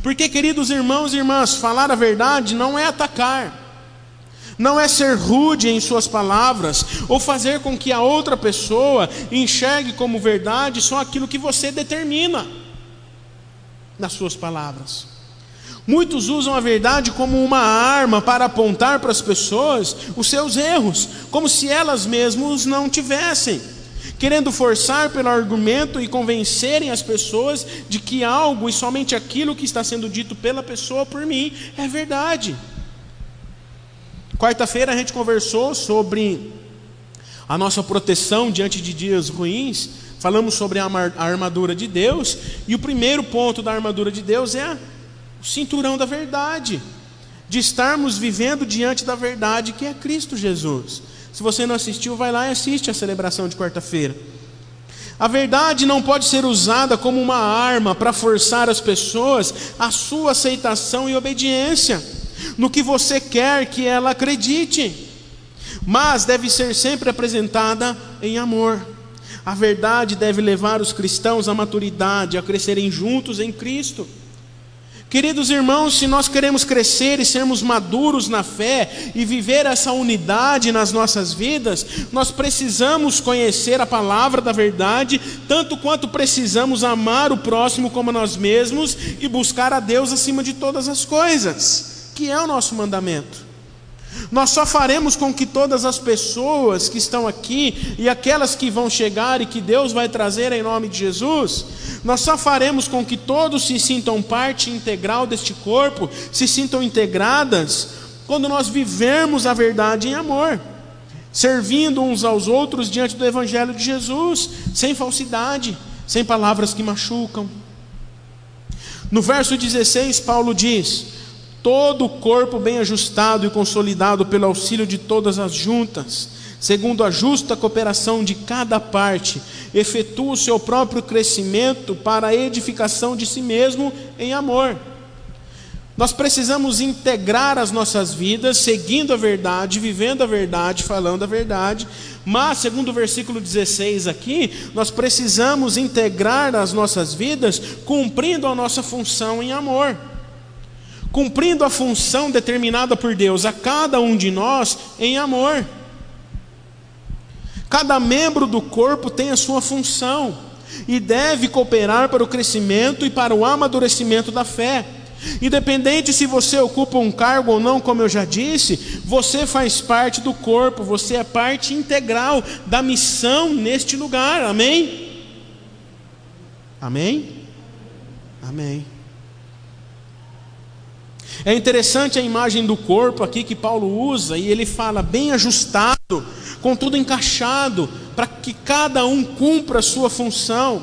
Porque, 0.04 0.28
queridos 0.30 0.70
irmãos 0.70 1.14
e 1.14 1.18
irmãs, 1.18 1.56
falar 1.56 1.92
a 1.92 1.96
verdade 1.96 2.56
não 2.56 2.78
é 2.78 2.86
atacar, 2.86 3.60
não 4.58 4.80
é 4.80 4.88
ser 4.88 5.16
rude 5.16 5.70
em 5.70 5.80
suas 5.80 6.08
palavras, 6.08 6.86
ou 7.08 7.20
fazer 7.20 7.60
com 7.60 7.78
que 7.78 7.92
a 7.92 8.02
outra 8.02 8.36
pessoa 8.36 9.10
enxergue 9.32 9.94
como 9.94 10.20
verdade 10.20 10.82
só 10.82 11.00
aquilo 11.00 11.28
que 11.28 11.38
você 11.38 11.72
determina 11.72 12.48
nas 13.98 14.14
suas 14.14 14.36
palavras. 14.36 15.11
Muitos 15.92 16.30
usam 16.30 16.54
a 16.54 16.62
verdade 16.62 17.12
como 17.12 17.44
uma 17.44 17.60
arma 17.60 18.22
para 18.22 18.46
apontar 18.46 19.02
para 19.02 19.12
as 19.12 19.22
pessoas 19.22 19.94
os 20.16 20.30
seus 20.30 20.56
erros, 20.56 21.10
como 21.30 21.50
se 21.50 21.68
elas 21.68 22.06
mesmas 22.06 22.66
não 22.66 22.88
tivessem, 22.88 23.60
querendo 24.18 24.54
forçar 24.54 25.10
pelo 25.10 25.28
argumento 25.28 26.00
e 26.00 26.08
convencerem 26.08 26.92
as 26.92 27.02
pessoas 27.02 27.68
de 27.90 28.00
que 28.00 28.24
algo 28.24 28.70
e 28.70 28.72
somente 28.72 29.18
aquilo 29.18 29.54
que 29.54 29.66
está 29.66 29.84
sendo 29.84 30.08
dito 30.08 30.34
pela 30.34 30.64
pessoa 30.64 31.06
por 31.06 31.26
mim 31.26 31.52
é 31.78 31.90
verdade. 31.90 32.56
Quarta-feira 34.38 34.94
a 34.94 34.96
gente 34.96 35.12
conversou 35.12 35.76
sobre 35.76 36.54
a 37.50 37.58
nossa 37.58 37.84
proteção 37.84 38.50
diante 38.50 38.82
de 38.82 38.94
dias 38.94 39.28
ruins, 39.28 39.90
falamos 40.20 40.54
sobre 40.54 40.80
a 40.80 40.90
armadura 41.18 41.76
de 41.76 41.86
Deus, 41.86 42.38
e 42.66 42.76
o 42.76 42.80
primeiro 42.80 43.26
ponto 43.26 43.62
da 43.62 43.74
armadura 43.74 44.10
de 44.10 44.22
Deus 44.22 44.56
é 44.56 44.62
a 44.62 44.78
o 45.42 45.46
cinturão 45.46 45.98
da 45.98 46.06
verdade, 46.06 46.82
de 47.50 47.60
estarmos 47.60 48.18
vivendo 48.18 48.66
diante 48.66 49.04
da 49.04 49.16
verdade 49.16 49.74
que 49.74 49.86
é 49.86 49.94
Cristo 49.94 50.38
Jesus. 50.38 51.02
Se 51.34 51.42
você 51.42 51.66
não 51.66 51.76
assistiu, 51.76 52.16
vai 52.16 52.32
lá 52.32 52.48
e 52.48 52.52
assiste 52.52 52.92
a 52.92 52.94
celebração 52.94 53.48
de 53.48 53.56
quarta-feira. 53.56 54.16
A 55.20 55.28
verdade 55.28 55.86
não 55.86 56.02
pode 56.02 56.26
ser 56.26 56.46
usada 56.46 56.98
como 56.98 57.22
uma 57.22 57.38
arma 57.38 57.94
para 57.94 58.14
forçar 58.14 58.70
as 58.70 58.80
pessoas 58.80 59.54
a 59.78 59.92
sua 59.92 60.32
aceitação 60.32 61.10
e 61.10 61.16
obediência 61.16 62.02
no 62.58 62.70
que 62.70 62.82
você 62.82 63.20
quer 63.20 63.66
que 63.68 63.86
ela 63.86 64.12
acredite, 64.12 65.10
mas 65.86 66.26
deve 66.26 66.50
ser 66.50 66.74
sempre 66.74 67.10
apresentada 67.10 67.98
em 68.22 68.38
amor. 68.38 68.86
A 69.46 69.56
verdade 69.56 70.16
deve 70.16 70.42
levar 70.42 70.82
os 70.82 70.94
cristãos 70.94 71.48
à 71.48 71.54
maturidade, 71.54 72.38
a 72.38 72.42
crescerem 72.42 72.92
juntos 72.92 73.40
em 73.40 73.52
Cristo. 73.52 74.08
Queridos 75.12 75.50
irmãos, 75.50 76.00
se 76.00 76.08
nós 76.08 76.30
queremos 76.30 76.64
crescer 76.64 77.20
e 77.20 77.26
sermos 77.26 77.62
maduros 77.62 78.30
na 78.30 78.44
fé 78.44 79.12
e 79.14 79.26
viver 79.26 79.66
essa 79.66 79.92
unidade 79.92 80.72
nas 80.72 80.94
nossas 80.94 81.34
vidas, 81.34 81.86
nós 82.14 82.32
precisamos 82.32 83.20
conhecer 83.20 83.82
a 83.82 83.86
palavra 83.86 84.40
da 84.40 84.54
verdade, 84.54 85.20
tanto 85.50 85.76
quanto 85.76 86.08
precisamos 86.08 86.82
amar 86.86 87.34
o 87.34 87.38
próximo 87.38 87.90
como 87.90 88.10
nós 88.10 88.38
mesmos 88.38 88.96
e 89.20 89.28
buscar 89.28 89.74
a 89.74 89.82
Deus 89.82 90.14
acima 90.14 90.42
de 90.42 90.54
todas 90.54 90.88
as 90.88 91.04
coisas, 91.04 92.12
que 92.16 92.30
é 92.30 92.40
o 92.40 92.48
nosso 92.48 92.74
mandamento. 92.74 93.51
Nós 94.32 94.50
só 94.50 94.66
faremos 94.66 95.16
com 95.16 95.34
que 95.34 95.46
todas 95.46 95.86
as 95.86 95.98
pessoas 95.98 96.90
que 96.90 96.98
estão 96.98 97.28
aqui 97.28 97.96
e 97.98 98.10
aquelas 98.10 98.56
que 98.56 98.70
vão 98.70 98.90
chegar 98.90 99.42
e 99.42 99.46
que 99.46 99.62
Deus 99.62 99.92
vai 99.92 100.10
trazer 100.10 100.52
em 100.52 100.62
nome 100.62 100.88
de 100.88 101.00
Jesus, 101.00 101.66
nós 102.04 102.22
só 102.22 102.38
faremos 102.38 102.88
com 102.88 103.06
que 103.06 103.18
todos 103.18 103.66
se 103.66 103.80
sintam 103.80 104.22
parte 104.22 104.70
integral 104.70 105.26
deste 105.26 105.54
corpo, 105.54 106.10
se 106.32 106.48
sintam 106.48 106.84
integradas, 106.84 107.90
quando 108.28 108.48
nós 108.48 108.68
vivermos 108.68 109.46
a 109.46 109.54
verdade 109.54 110.08
em 110.08 110.14
amor, 110.14 110.60
servindo 111.32 112.02
uns 112.02 112.24
aos 112.24 112.48
outros 112.48 112.90
diante 112.90 113.16
do 113.16 113.26
Evangelho 113.26 113.74
de 113.74 113.84
Jesus, 113.84 114.50
sem 114.74 114.94
falsidade, 114.94 115.78
sem 116.08 116.24
palavras 116.24 116.74
que 116.74 116.84
machucam. 116.84 117.50
No 119.10 119.22
verso 119.22 119.58
16, 119.58 120.22
Paulo 120.22 120.54
diz: 120.54 121.21
todo 121.64 122.06
o 122.06 122.10
corpo 122.10 122.60
bem 122.60 122.80
ajustado 122.80 123.46
e 123.46 123.50
consolidado 123.50 124.26
pelo 124.26 124.46
auxílio 124.46 124.86
de 124.86 124.98
todas 124.98 125.40
as 125.40 125.54
juntas, 125.54 126.30
segundo 126.60 127.04
a 127.04 127.12
justa 127.12 127.56
cooperação 127.56 128.24
de 128.24 128.36
cada 128.36 128.80
parte, 128.80 129.42
efetua 129.74 130.34
o 130.34 130.38
seu 130.38 130.60
próprio 130.60 131.02
crescimento 131.02 131.96
para 131.96 132.28
a 132.28 132.36
edificação 132.36 133.16
de 133.16 133.26
si 133.26 133.42
mesmo 133.42 133.94
em 134.18 134.34
amor. 134.34 134.76
Nós 135.98 136.14
precisamos 136.14 136.82
integrar 136.82 137.58
as 137.58 137.72
nossas 137.72 138.14
vidas, 138.14 138.58
seguindo 138.58 139.14
a 139.14 139.18
verdade, 139.18 139.80
vivendo 139.80 140.24
a 140.24 140.26
verdade, 140.26 140.84
falando 140.84 141.24
a 141.24 141.28
verdade, 141.28 141.88
mas, 142.26 142.60
segundo 142.60 142.90
o 142.90 142.94
versículo 142.94 143.40
16 143.40 144.08
aqui, 144.08 144.52
nós 144.74 144.90
precisamos 144.90 145.78
integrar 145.78 146.56
as 146.56 146.74
nossas 146.74 147.14
vidas 147.14 147.62
cumprindo 147.86 148.48
a 148.48 148.56
nossa 148.56 148.82
função 148.82 149.44
em 149.44 149.52
amor, 149.52 149.96
cumprindo 151.12 151.64
a 151.64 151.70
função 151.70 152.32
determinada 152.32 152.96
por 152.96 153.16
Deus 153.16 153.46
a 153.46 153.52
cada 153.52 154.00
um 154.00 154.16
de 154.16 154.32
nós 154.32 154.78
em 155.00 155.18
amor. 155.18 155.66
Cada 157.70 158.00
membro 158.00 158.48
do 158.48 158.62
corpo 158.62 159.10
tem 159.10 159.32
a 159.32 159.38
sua 159.38 159.62
função 159.62 160.38
e 160.88 161.00
deve 161.00 161.48
cooperar 161.48 162.10
para 162.10 162.24
o 162.24 162.28
crescimento 162.28 163.06
e 163.06 163.10
para 163.10 163.34
o 163.34 163.46
amadurecimento 163.46 164.32
da 164.32 164.44
fé. 164.44 164.86
Independente 165.42 166.12
se 166.12 166.26
você 166.26 166.60
ocupa 166.60 166.98
um 166.98 167.12
cargo 167.12 167.52
ou 167.52 167.60
não, 167.60 167.80
como 167.80 168.02
eu 168.02 168.10
já 168.10 168.26
disse, 168.26 168.76
você 169.06 169.46
faz 169.46 169.80
parte 169.80 170.20
do 170.20 170.34
corpo, 170.34 170.84
você 170.84 171.16
é 171.18 171.24
parte 171.24 171.74
integral 171.74 172.44
da 172.66 172.82
missão 172.82 173.54
neste 173.54 173.96
lugar. 173.96 174.44
Amém? 174.44 175.10
Amém? 176.82 177.30
Amém. 178.42 178.86
É 181.44 181.54
interessante 181.54 182.20
a 182.20 182.22
imagem 182.22 182.66
do 182.66 182.78
corpo 182.78 183.24
aqui 183.24 183.44
que 183.44 183.56
Paulo 183.56 184.00
usa, 184.08 184.38
e 184.38 184.48
ele 184.48 184.66
fala 184.66 185.02
bem 185.02 185.32
ajustado, 185.32 186.24
com 186.62 186.76
tudo 186.76 186.96
encaixado, 186.96 187.90
para 188.16 188.28
que 188.28 188.54
cada 188.54 189.06
um 189.06 189.24
cumpra 189.24 189.80
a 189.80 189.84
sua 189.84 190.10
função. 190.10 190.82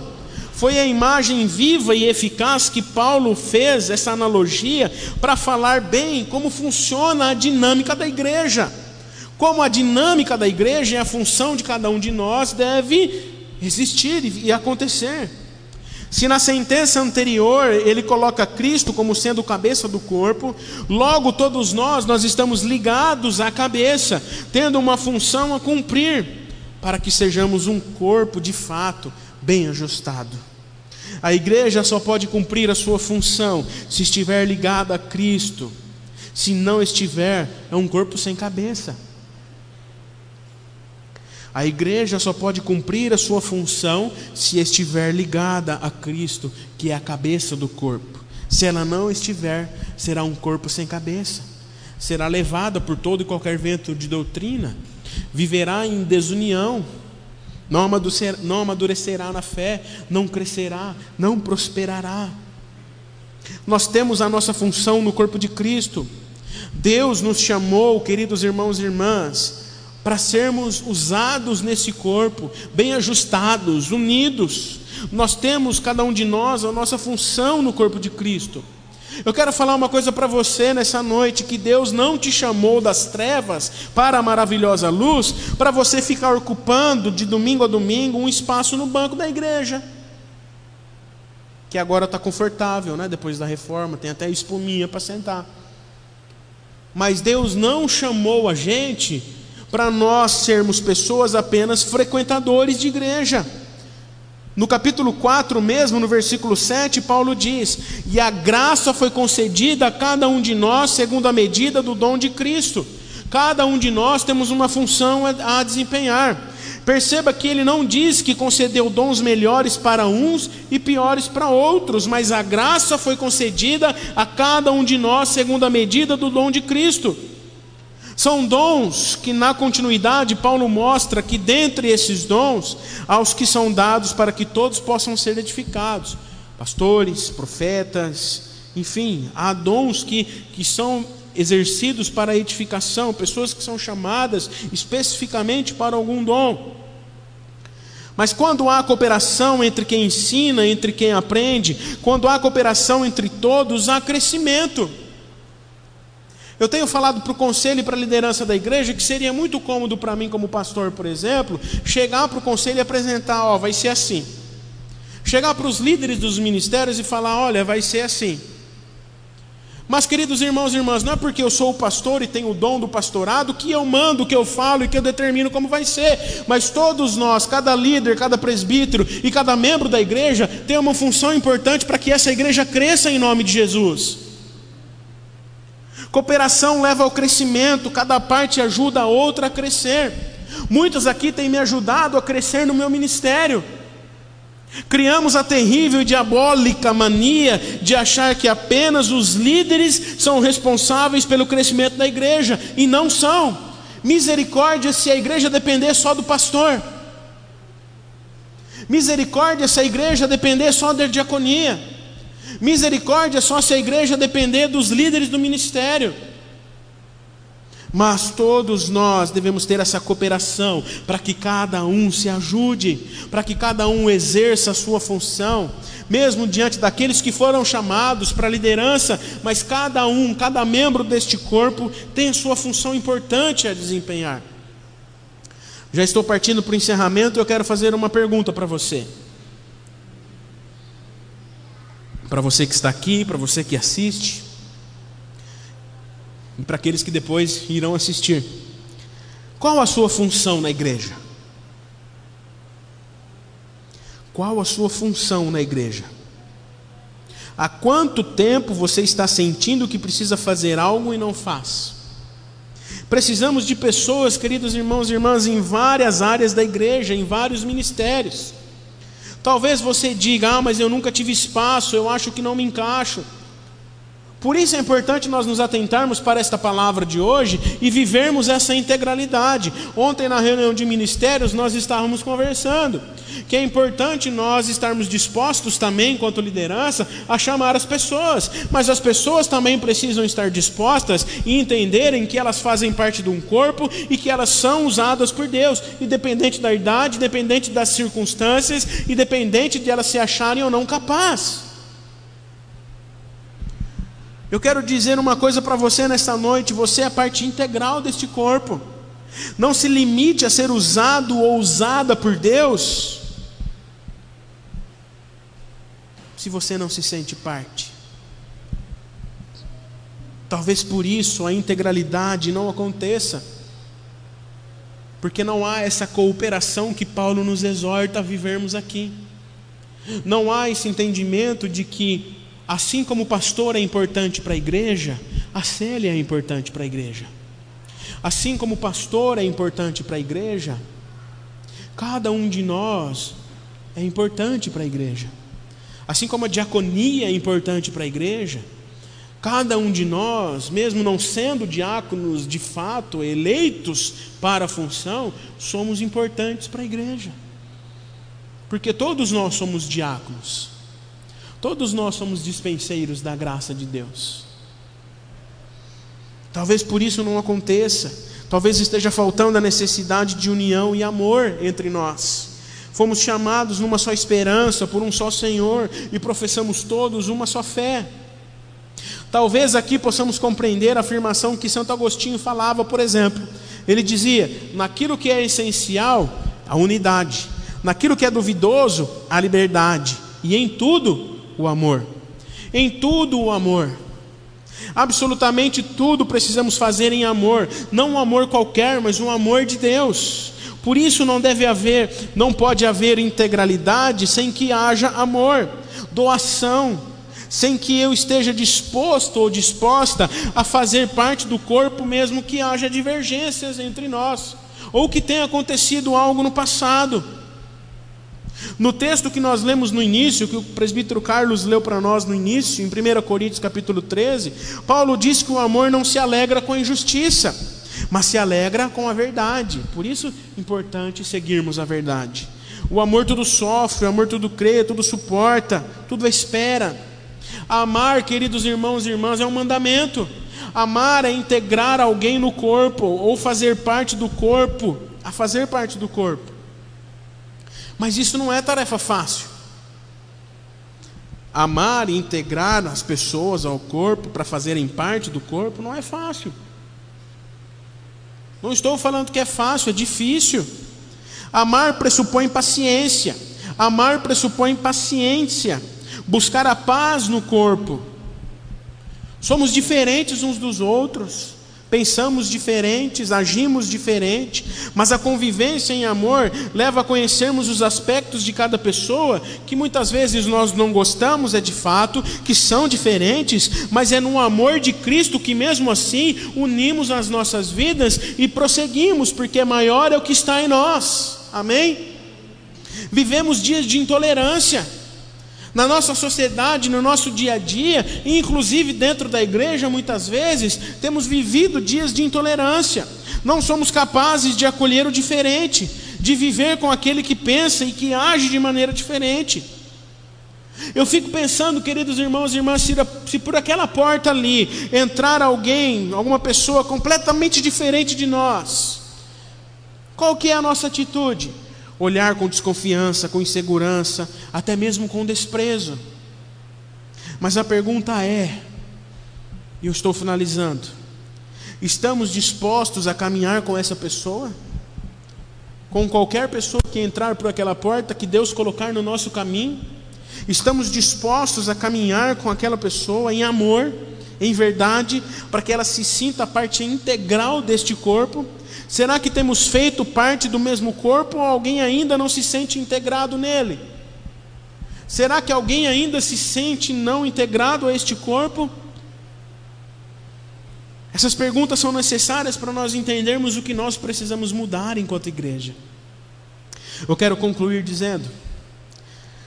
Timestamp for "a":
0.77-0.85, 7.29-7.35, 9.62-9.68, 10.99-11.05, 25.55-25.61, 31.23-31.35, 32.71-32.75, 34.94-34.99, 41.59-41.66, 43.12-43.18, 45.83-45.90, 46.94-47.01, 64.23-64.29, 76.65-76.73, 84.19-84.23, 87.65-87.67, 98.49-98.55, 108.18-108.28, 109.87-109.92, 111.28-111.33, 115.26-115.62, 122.33-122.42, 124.16-124.24, 125.66-125.70, 157.94-157.99, 189.01-189.07, 189.49-189.51, 192.16-192.23, 195.35-195.42, 205.11-205.16, 209.81-209.85, 213.74-213.79, 224.72-224.74, 228.46-228.51, 232.29-232.35, 233.66-233.72, 249.81-249.87, 254.61-254.64, 287.29-287.38, 310.47-310.51, 321.47-321.53, 328.21-328.23, 334.52-334.57, 335.54-335.62, 336.83-336.87, 340.16-340.20, 344.83-344.87, 346.44-346.48, 348.04-348.07, 354.66-354.68, 356.83-356.85, 369.59-369.61, 380.97-381.01, 386.66-386.77, 389.29-389.38, 410.55-410.62, 426.73-426.79, 429.09-429.12, 431.79-431.85, 445.23-445.31, 466.67-466.77, 475.11-475.18, 477.01-477.05, 497.54-497.59, 520.54-520.62, 527.57-527.65, 533.07-533.15, 541.69-541.75, 557.87-557.95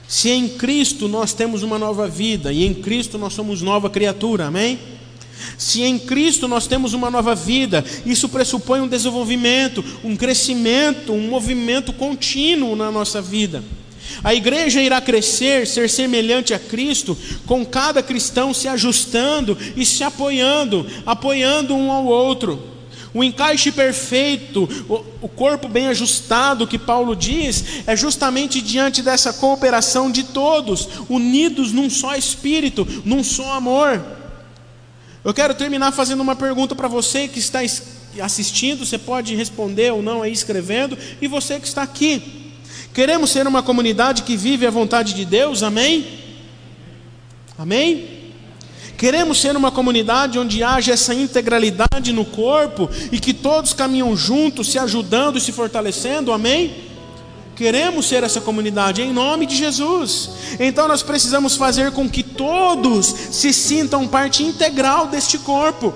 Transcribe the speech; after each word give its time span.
se 0.06 0.28
em 0.28 0.48
Cristo 0.48 1.08
nós 1.08 1.32
temos 1.32 1.62
uma 1.64 1.78
nova 1.78 2.06
vida 2.06 2.52
e 2.52 2.64
em 2.64 2.74
Cristo 2.74 3.18
nós 3.18 3.32
somos 3.32 3.60
nova 3.60 3.90
criatura, 3.90 4.46
amém? 4.46 4.78
Se 5.58 5.82
em 5.82 5.98
Cristo 5.98 6.46
nós 6.46 6.66
temos 6.66 6.92
uma 6.94 7.10
nova 7.10 7.34
vida, 7.34 7.84
isso 8.04 8.28
pressupõe 8.28 8.80
um 8.80 8.88
desenvolvimento, 8.88 9.84
um 10.04 10.16
crescimento, 10.16 11.12
um 11.12 11.28
movimento 11.28 11.92
contínuo 11.92 12.76
na 12.76 12.90
nossa 12.90 13.20
vida. 13.20 13.62
A 14.22 14.34
igreja 14.34 14.82
irá 14.82 15.00
crescer, 15.00 15.66
ser 15.66 15.88
semelhante 15.88 16.52
a 16.52 16.58
Cristo, 16.58 17.16
com 17.46 17.64
cada 17.64 18.02
cristão 18.02 18.52
se 18.52 18.68
ajustando 18.68 19.56
e 19.76 19.86
se 19.86 20.04
apoiando, 20.04 20.86
apoiando 21.06 21.74
um 21.74 21.90
ao 21.90 22.04
outro. 22.04 22.70
O 23.14 23.22
encaixe 23.22 23.70
perfeito, 23.70 24.68
o 25.20 25.28
corpo 25.28 25.68
bem 25.68 25.86
ajustado 25.88 26.66
que 26.66 26.78
Paulo 26.78 27.14
diz, 27.14 27.82
é 27.86 27.94
justamente 27.94 28.60
diante 28.60 29.02
dessa 29.02 29.34
cooperação 29.34 30.10
de 30.10 30.24
todos, 30.24 30.88
unidos 31.10 31.72
num 31.72 31.90
só 31.90 32.16
espírito, 32.16 32.86
num 33.04 33.22
só 33.22 33.52
amor. 33.52 34.21
Eu 35.24 35.32
quero 35.32 35.54
terminar 35.54 35.92
fazendo 35.92 36.20
uma 36.20 36.34
pergunta 36.34 36.74
para 36.74 36.88
você 36.88 37.28
que 37.28 37.38
está 37.38 37.60
assistindo, 38.20 38.84
você 38.84 38.98
pode 38.98 39.36
responder 39.36 39.92
ou 39.92 40.02
não 40.02 40.22
aí 40.22 40.32
escrevendo, 40.32 40.98
e 41.20 41.28
você 41.28 41.60
que 41.60 41.66
está 41.66 41.82
aqui. 41.82 42.52
Queremos 42.92 43.30
ser 43.30 43.46
uma 43.46 43.62
comunidade 43.62 44.22
que 44.24 44.36
vive 44.36 44.66
a 44.66 44.70
vontade 44.70 45.14
de 45.14 45.24
Deus, 45.24 45.62
amém? 45.62 46.06
Amém? 47.56 48.20
Queremos 48.98 49.40
ser 49.40 49.56
uma 49.56 49.70
comunidade 49.70 50.38
onde 50.38 50.62
haja 50.62 50.92
essa 50.92 51.14
integralidade 51.14 52.12
no 52.12 52.24
corpo 52.24 52.90
e 53.10 53.18
que 53.18 53.32
todos 53.32 53.72
caminham 53.72 54.16
juntos, 54.16 54.70
se 54.70 54.78
ajudando 54.78 55.38
e 55.38 55.40
se 55.40 55.52
fortalecendo, 55.52 56.32
amém? 56.32 56.91
Queremos 57.54 58.06
ser 58.06 58.22
essa 58.22 58.40
comunidade 58.40 59.02
em 59.02 59.12
nome 59.12 59.46
de 59.46 59.56
Jesus. 59.56 60.30
Então 60.58 60.88
nós 60.88 61.02
precisamos 61.02 61.56
fazer 61.56 61.92
com 61.92 62.08
que 62.08 62.22
todos 62.22 63.06
se 63.06 63.52
sintam 63.52 64.08
parte 64.08 64.42
integral 64.42 65.06
deste 65.06 65.38
corpo, 65.38 65.92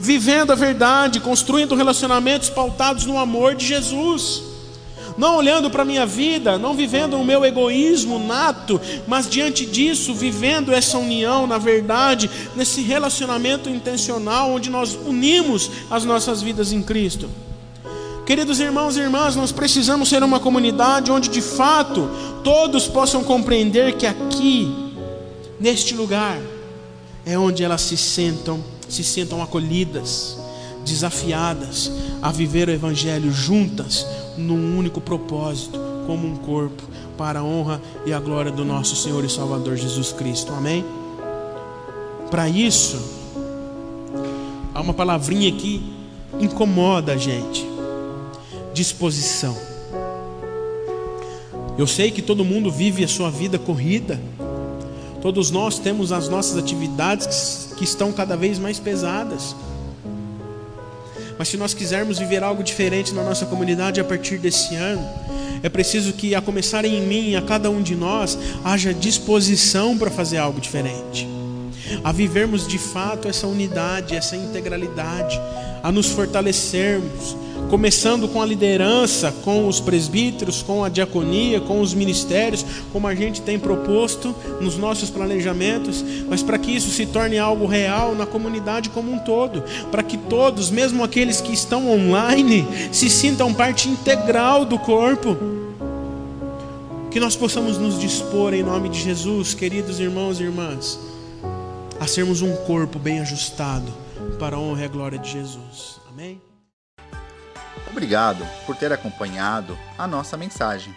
vivendo 0.00 0.52
a 0.52 0.56
verdade, 0.56 1.20
construindo 1.20 1.74
relacionamentos 1.74 2.48
pautados 2.48 3.04
no 3.04 3.18
amor 3.18 3.54
de 3.54 3.66
Jesus 3.66 4.56
não 5.16 5.36
olhando 5.36 5.70
para 5.70 5.82
a 5.82 5.86
minha 5.86 6.04
vida, 6.04 6.58
não 6.58 6.74
vivendo 6.74 7.14
o 7.14 7.24
meu 7.24 7.44
egoísmo 7.44 8.18
nato, 8.18 8.80
mas 9.06 9.28
diante 9.28 9.64
disso, 9.64 10.14
vivendo 10.14 10.72
essa 10.72 10.98
união 10.98 11.46
na 11.46 11.58
verdade, 11.58 12.30
nesse 12.54 12.82
relacionamento 12.82 13.70
intencional, 13.70 14.50
onde 14.50 14.70
nós 14.70 14.94
unimos 14.94 15.70
as 15.90 16.04
nossas 16.04 16.42
vidas 16.42 16.72
em 16.72 16.82
Cristo. 16.82 17.30
Queridos 18.26 18.58
irmãos 18.58 18.96
e 18.96 19.00
irmãs, 19.00 19.36
nós 19.36 19.52
precisamos 19.52 20.08
ser 20.08 20.20
uma 20.24 20.40
comunidade 20.40 21.12
onde 21.12 21.28
de 21.28 21.40
fato 21.40 22.10
todos 22.42 22.88
possam 22.88 23.22
compreender 23.22 23.96
que 23.96 24.04
aqui, 24.04 24.92
neste 25.60 25.94
lugar, 25.94 26.36
é 27.24 27.38
onde 27.38 27.62
elas 27.62 27.82
se 27.82 27.96
sentam, 27.96 28.58
se 28.88 29.04
sentam 29.04 29.40
acolhidas, 29.40 30.36
desafiadas 30.84 31.92
a 32.20 32.32
viver 32.32 32.68
o 32.68 32.72
Evangelho 32.72 33.30
juntas, 33.30 34.04
num 34.36 34.76
único 34.76 35.00
propósito, 35.00 35.78
como 36.08 36.26
um 36.26 36.34
corpo, 36.34 36.82
para 37.16 37.38
a 37.38 37.44
honra 37.44 37.80
e 38.04 38.12
a 38.12 38.18
glória 38.18 38.50
do 38.50 38.64
nosso 38.64 38.96
Senhor 38.96 39.24
e 39.24 39.30
Salvador 39.30 39.76
Jesus 39.76 40.12
Cristo. 40.12 40.52
Amém? 40.52 40.84
Para 42.28 42.48
isso, 42.48 43.00
há 44.74 44.80
uma 44.80 44.92
palavrinha 44.92 45.52
que 45.52 45.94
incomoda 46.40 47.12
a 47.12 47.16
gente: 47.16 47.75
disposição. 48.76 49.56
Eu 51.78 51.86
sei 51.86 52.10
que 52.10 52.20
todo 52.20 52.44
mundo 52.44 52.70
vive 52.70 53.02
a 53.02 53.08
sua 53.08 53.30
vida 53.30 53.58
corrida, 53.58 54.20
todos 55.22 55.50
nós 55.50 55.78
temos 55.78 56.12
as 56.12 56.28
nossas 56.28 56.58
atividades 56.58 57.70
que 57.78 57.84
estão 57.84 58.12
cada 58.12 58.36
vez 58.36 58.58
mais 58.58 58.78
pesadas. 58.78 59.56
Mas 61.38 61.48
se 61.48 61.56
nós 61.56 61.72
quisermos 61.72 62.18
viver 62.18 62.42
algo 62.42 62.62
diferente 62.62 63.14
na 63.14 63.22
nossa 63.22 63.46
comunidade 63.46 63.98
a 63.98 64.04
partir 64.04 64.36
desse 64.38 64.74
ano, 64.74 65.06
é 65.62 65.70
preciso 65.70 66.12
que, 66.12 66.34
a 66.34 66.42
começar 66.42 66.84
em 66.84 67.00
mim, 67.00 67.34
a 67.34 67.42
cada 67.42 67.70
um 67.70 67.82
de 67.82 67.96
nós, 67.96 68.38
haja 68.62 68.92
disposição 68.92 69.96
para 69.96 70.10
fazer 70.10 70.36
algo 70.36 70.60
diferente, 70.60 71.26
a 72.04 72.12
vivermos 72.12 72.68
de 72.68 72.78
fato 72.78 73.26
essa 73.26 73.46
unidade, 73.46 74.14
essa 74.14 74.36
integralidade, 74.36 75.40
a 75.82 75.90
nos 75.90 76.08
fortalecermos, 76.08 77.36
começando 77.68 78.28
com 78.28 78.40
a 78.40 78.46
liderança, 78.46 79.32
com 79.44 79.66
os 79.66 79.80
presbíteros, 79.80 80.62
com 80.62 80.84
a 80.84 80.88
diaconia, 80.88 81.60
com 81.60 81.80
os 81.80 81.94
ministérios, 81.94 82.64
como 82.92 83.06
a 83.06 83.14
gente 83.14 83.40
tem 83.40 83.58
proposto 83.58 84.34
nos 84.60 84.76
nossos 84.76 85.10
planejamentos, 85.10 86.04
mas 86.28 86.42
para 86.42 86.58
que 86.58 86.70
isso 86.70 86.90
se 86.90 87.06
torne 87.06 87.38
algo 87.38 87.66
real 87.66 88.14
na 88.14 88.26
comunidade 88.26 88.90
como 88.90 89.12
um 89.12 89.18
todo, 89.18 89.62
para 89.90 90.02
que 90.02 90.16
todos, 90.16 90.70
mesmo 90.70 91.02
aqueles 91.02 91.40
que 91.40 91.52
estão 91.52 91.90
online, 91.90 92.66
se 92.92 93.10
sintam 93.10 93.52
parte 93.52 93.88
integral 93.88 94.64
do 94.64 94.78
corpo. 94.78 95.36
Que 97.10 97.20
nós 97.20 97.34
possamos 97.34 97.78
nos 97.78 97.98
dispor 97.98 98.52
em 98.52 98.62
nome 98.62 98.88
de 98.90 99.00
Jesus, 99.00 99.54
queridos 99.54 99.98
irmãos 99.98 100.38
e 100.38 100.42
irmãs, 100.42 100.98
a 101.98 102.06
sermos 102.06 102.42
um 102.42 102.54
corpo 102.66 102.98
bem 102.98 103.20
ajustado 103.20 103.90
para 104.38 104.56
a 104.56 104.58
honra 104.58 104.82
e 104.82 104.84
a 104.84 104.88
glória 104.88 105.18
de 105.18 105.30
Jesus. 105.30 105.98
Amém? 106.10 106.40
Obrigado 107.96 108.46
por 108.66 108.76
ter 108.76 108.92
acompanhado 108.92 109.78
a 109.96 110.06
nossa 110.06 110.36
mensagem. 110.36 110.94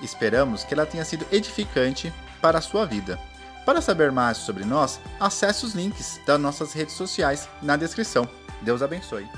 Esperamos 0.00 0.62
que 0.62 0.74
ela 0.74 0.86
tenha 0.86 1.04
sido 1.04 1.26
edificante 1.32 2.12
para 2.40 2.58
a 2.58 2.62
sua 2.62 2.86
vida. 2.86 3.18
Para 3.64 3.80
saber 3.80 4.12
mais 4.12 4.36
sobre 4.36 4.64
nós, 4.64 5.00
acesse 5.18 5.66
os 5.66 5.74
links 5.74 6.20
das 6.24 6.38
nossas 6.38 6.72
redes 6.72 6.94
sociais 6.94 7.48
na 7.60 7.76
descrição. 7.76 8.28
Deus 8.62 8.80
abençoe. 8.80 9.28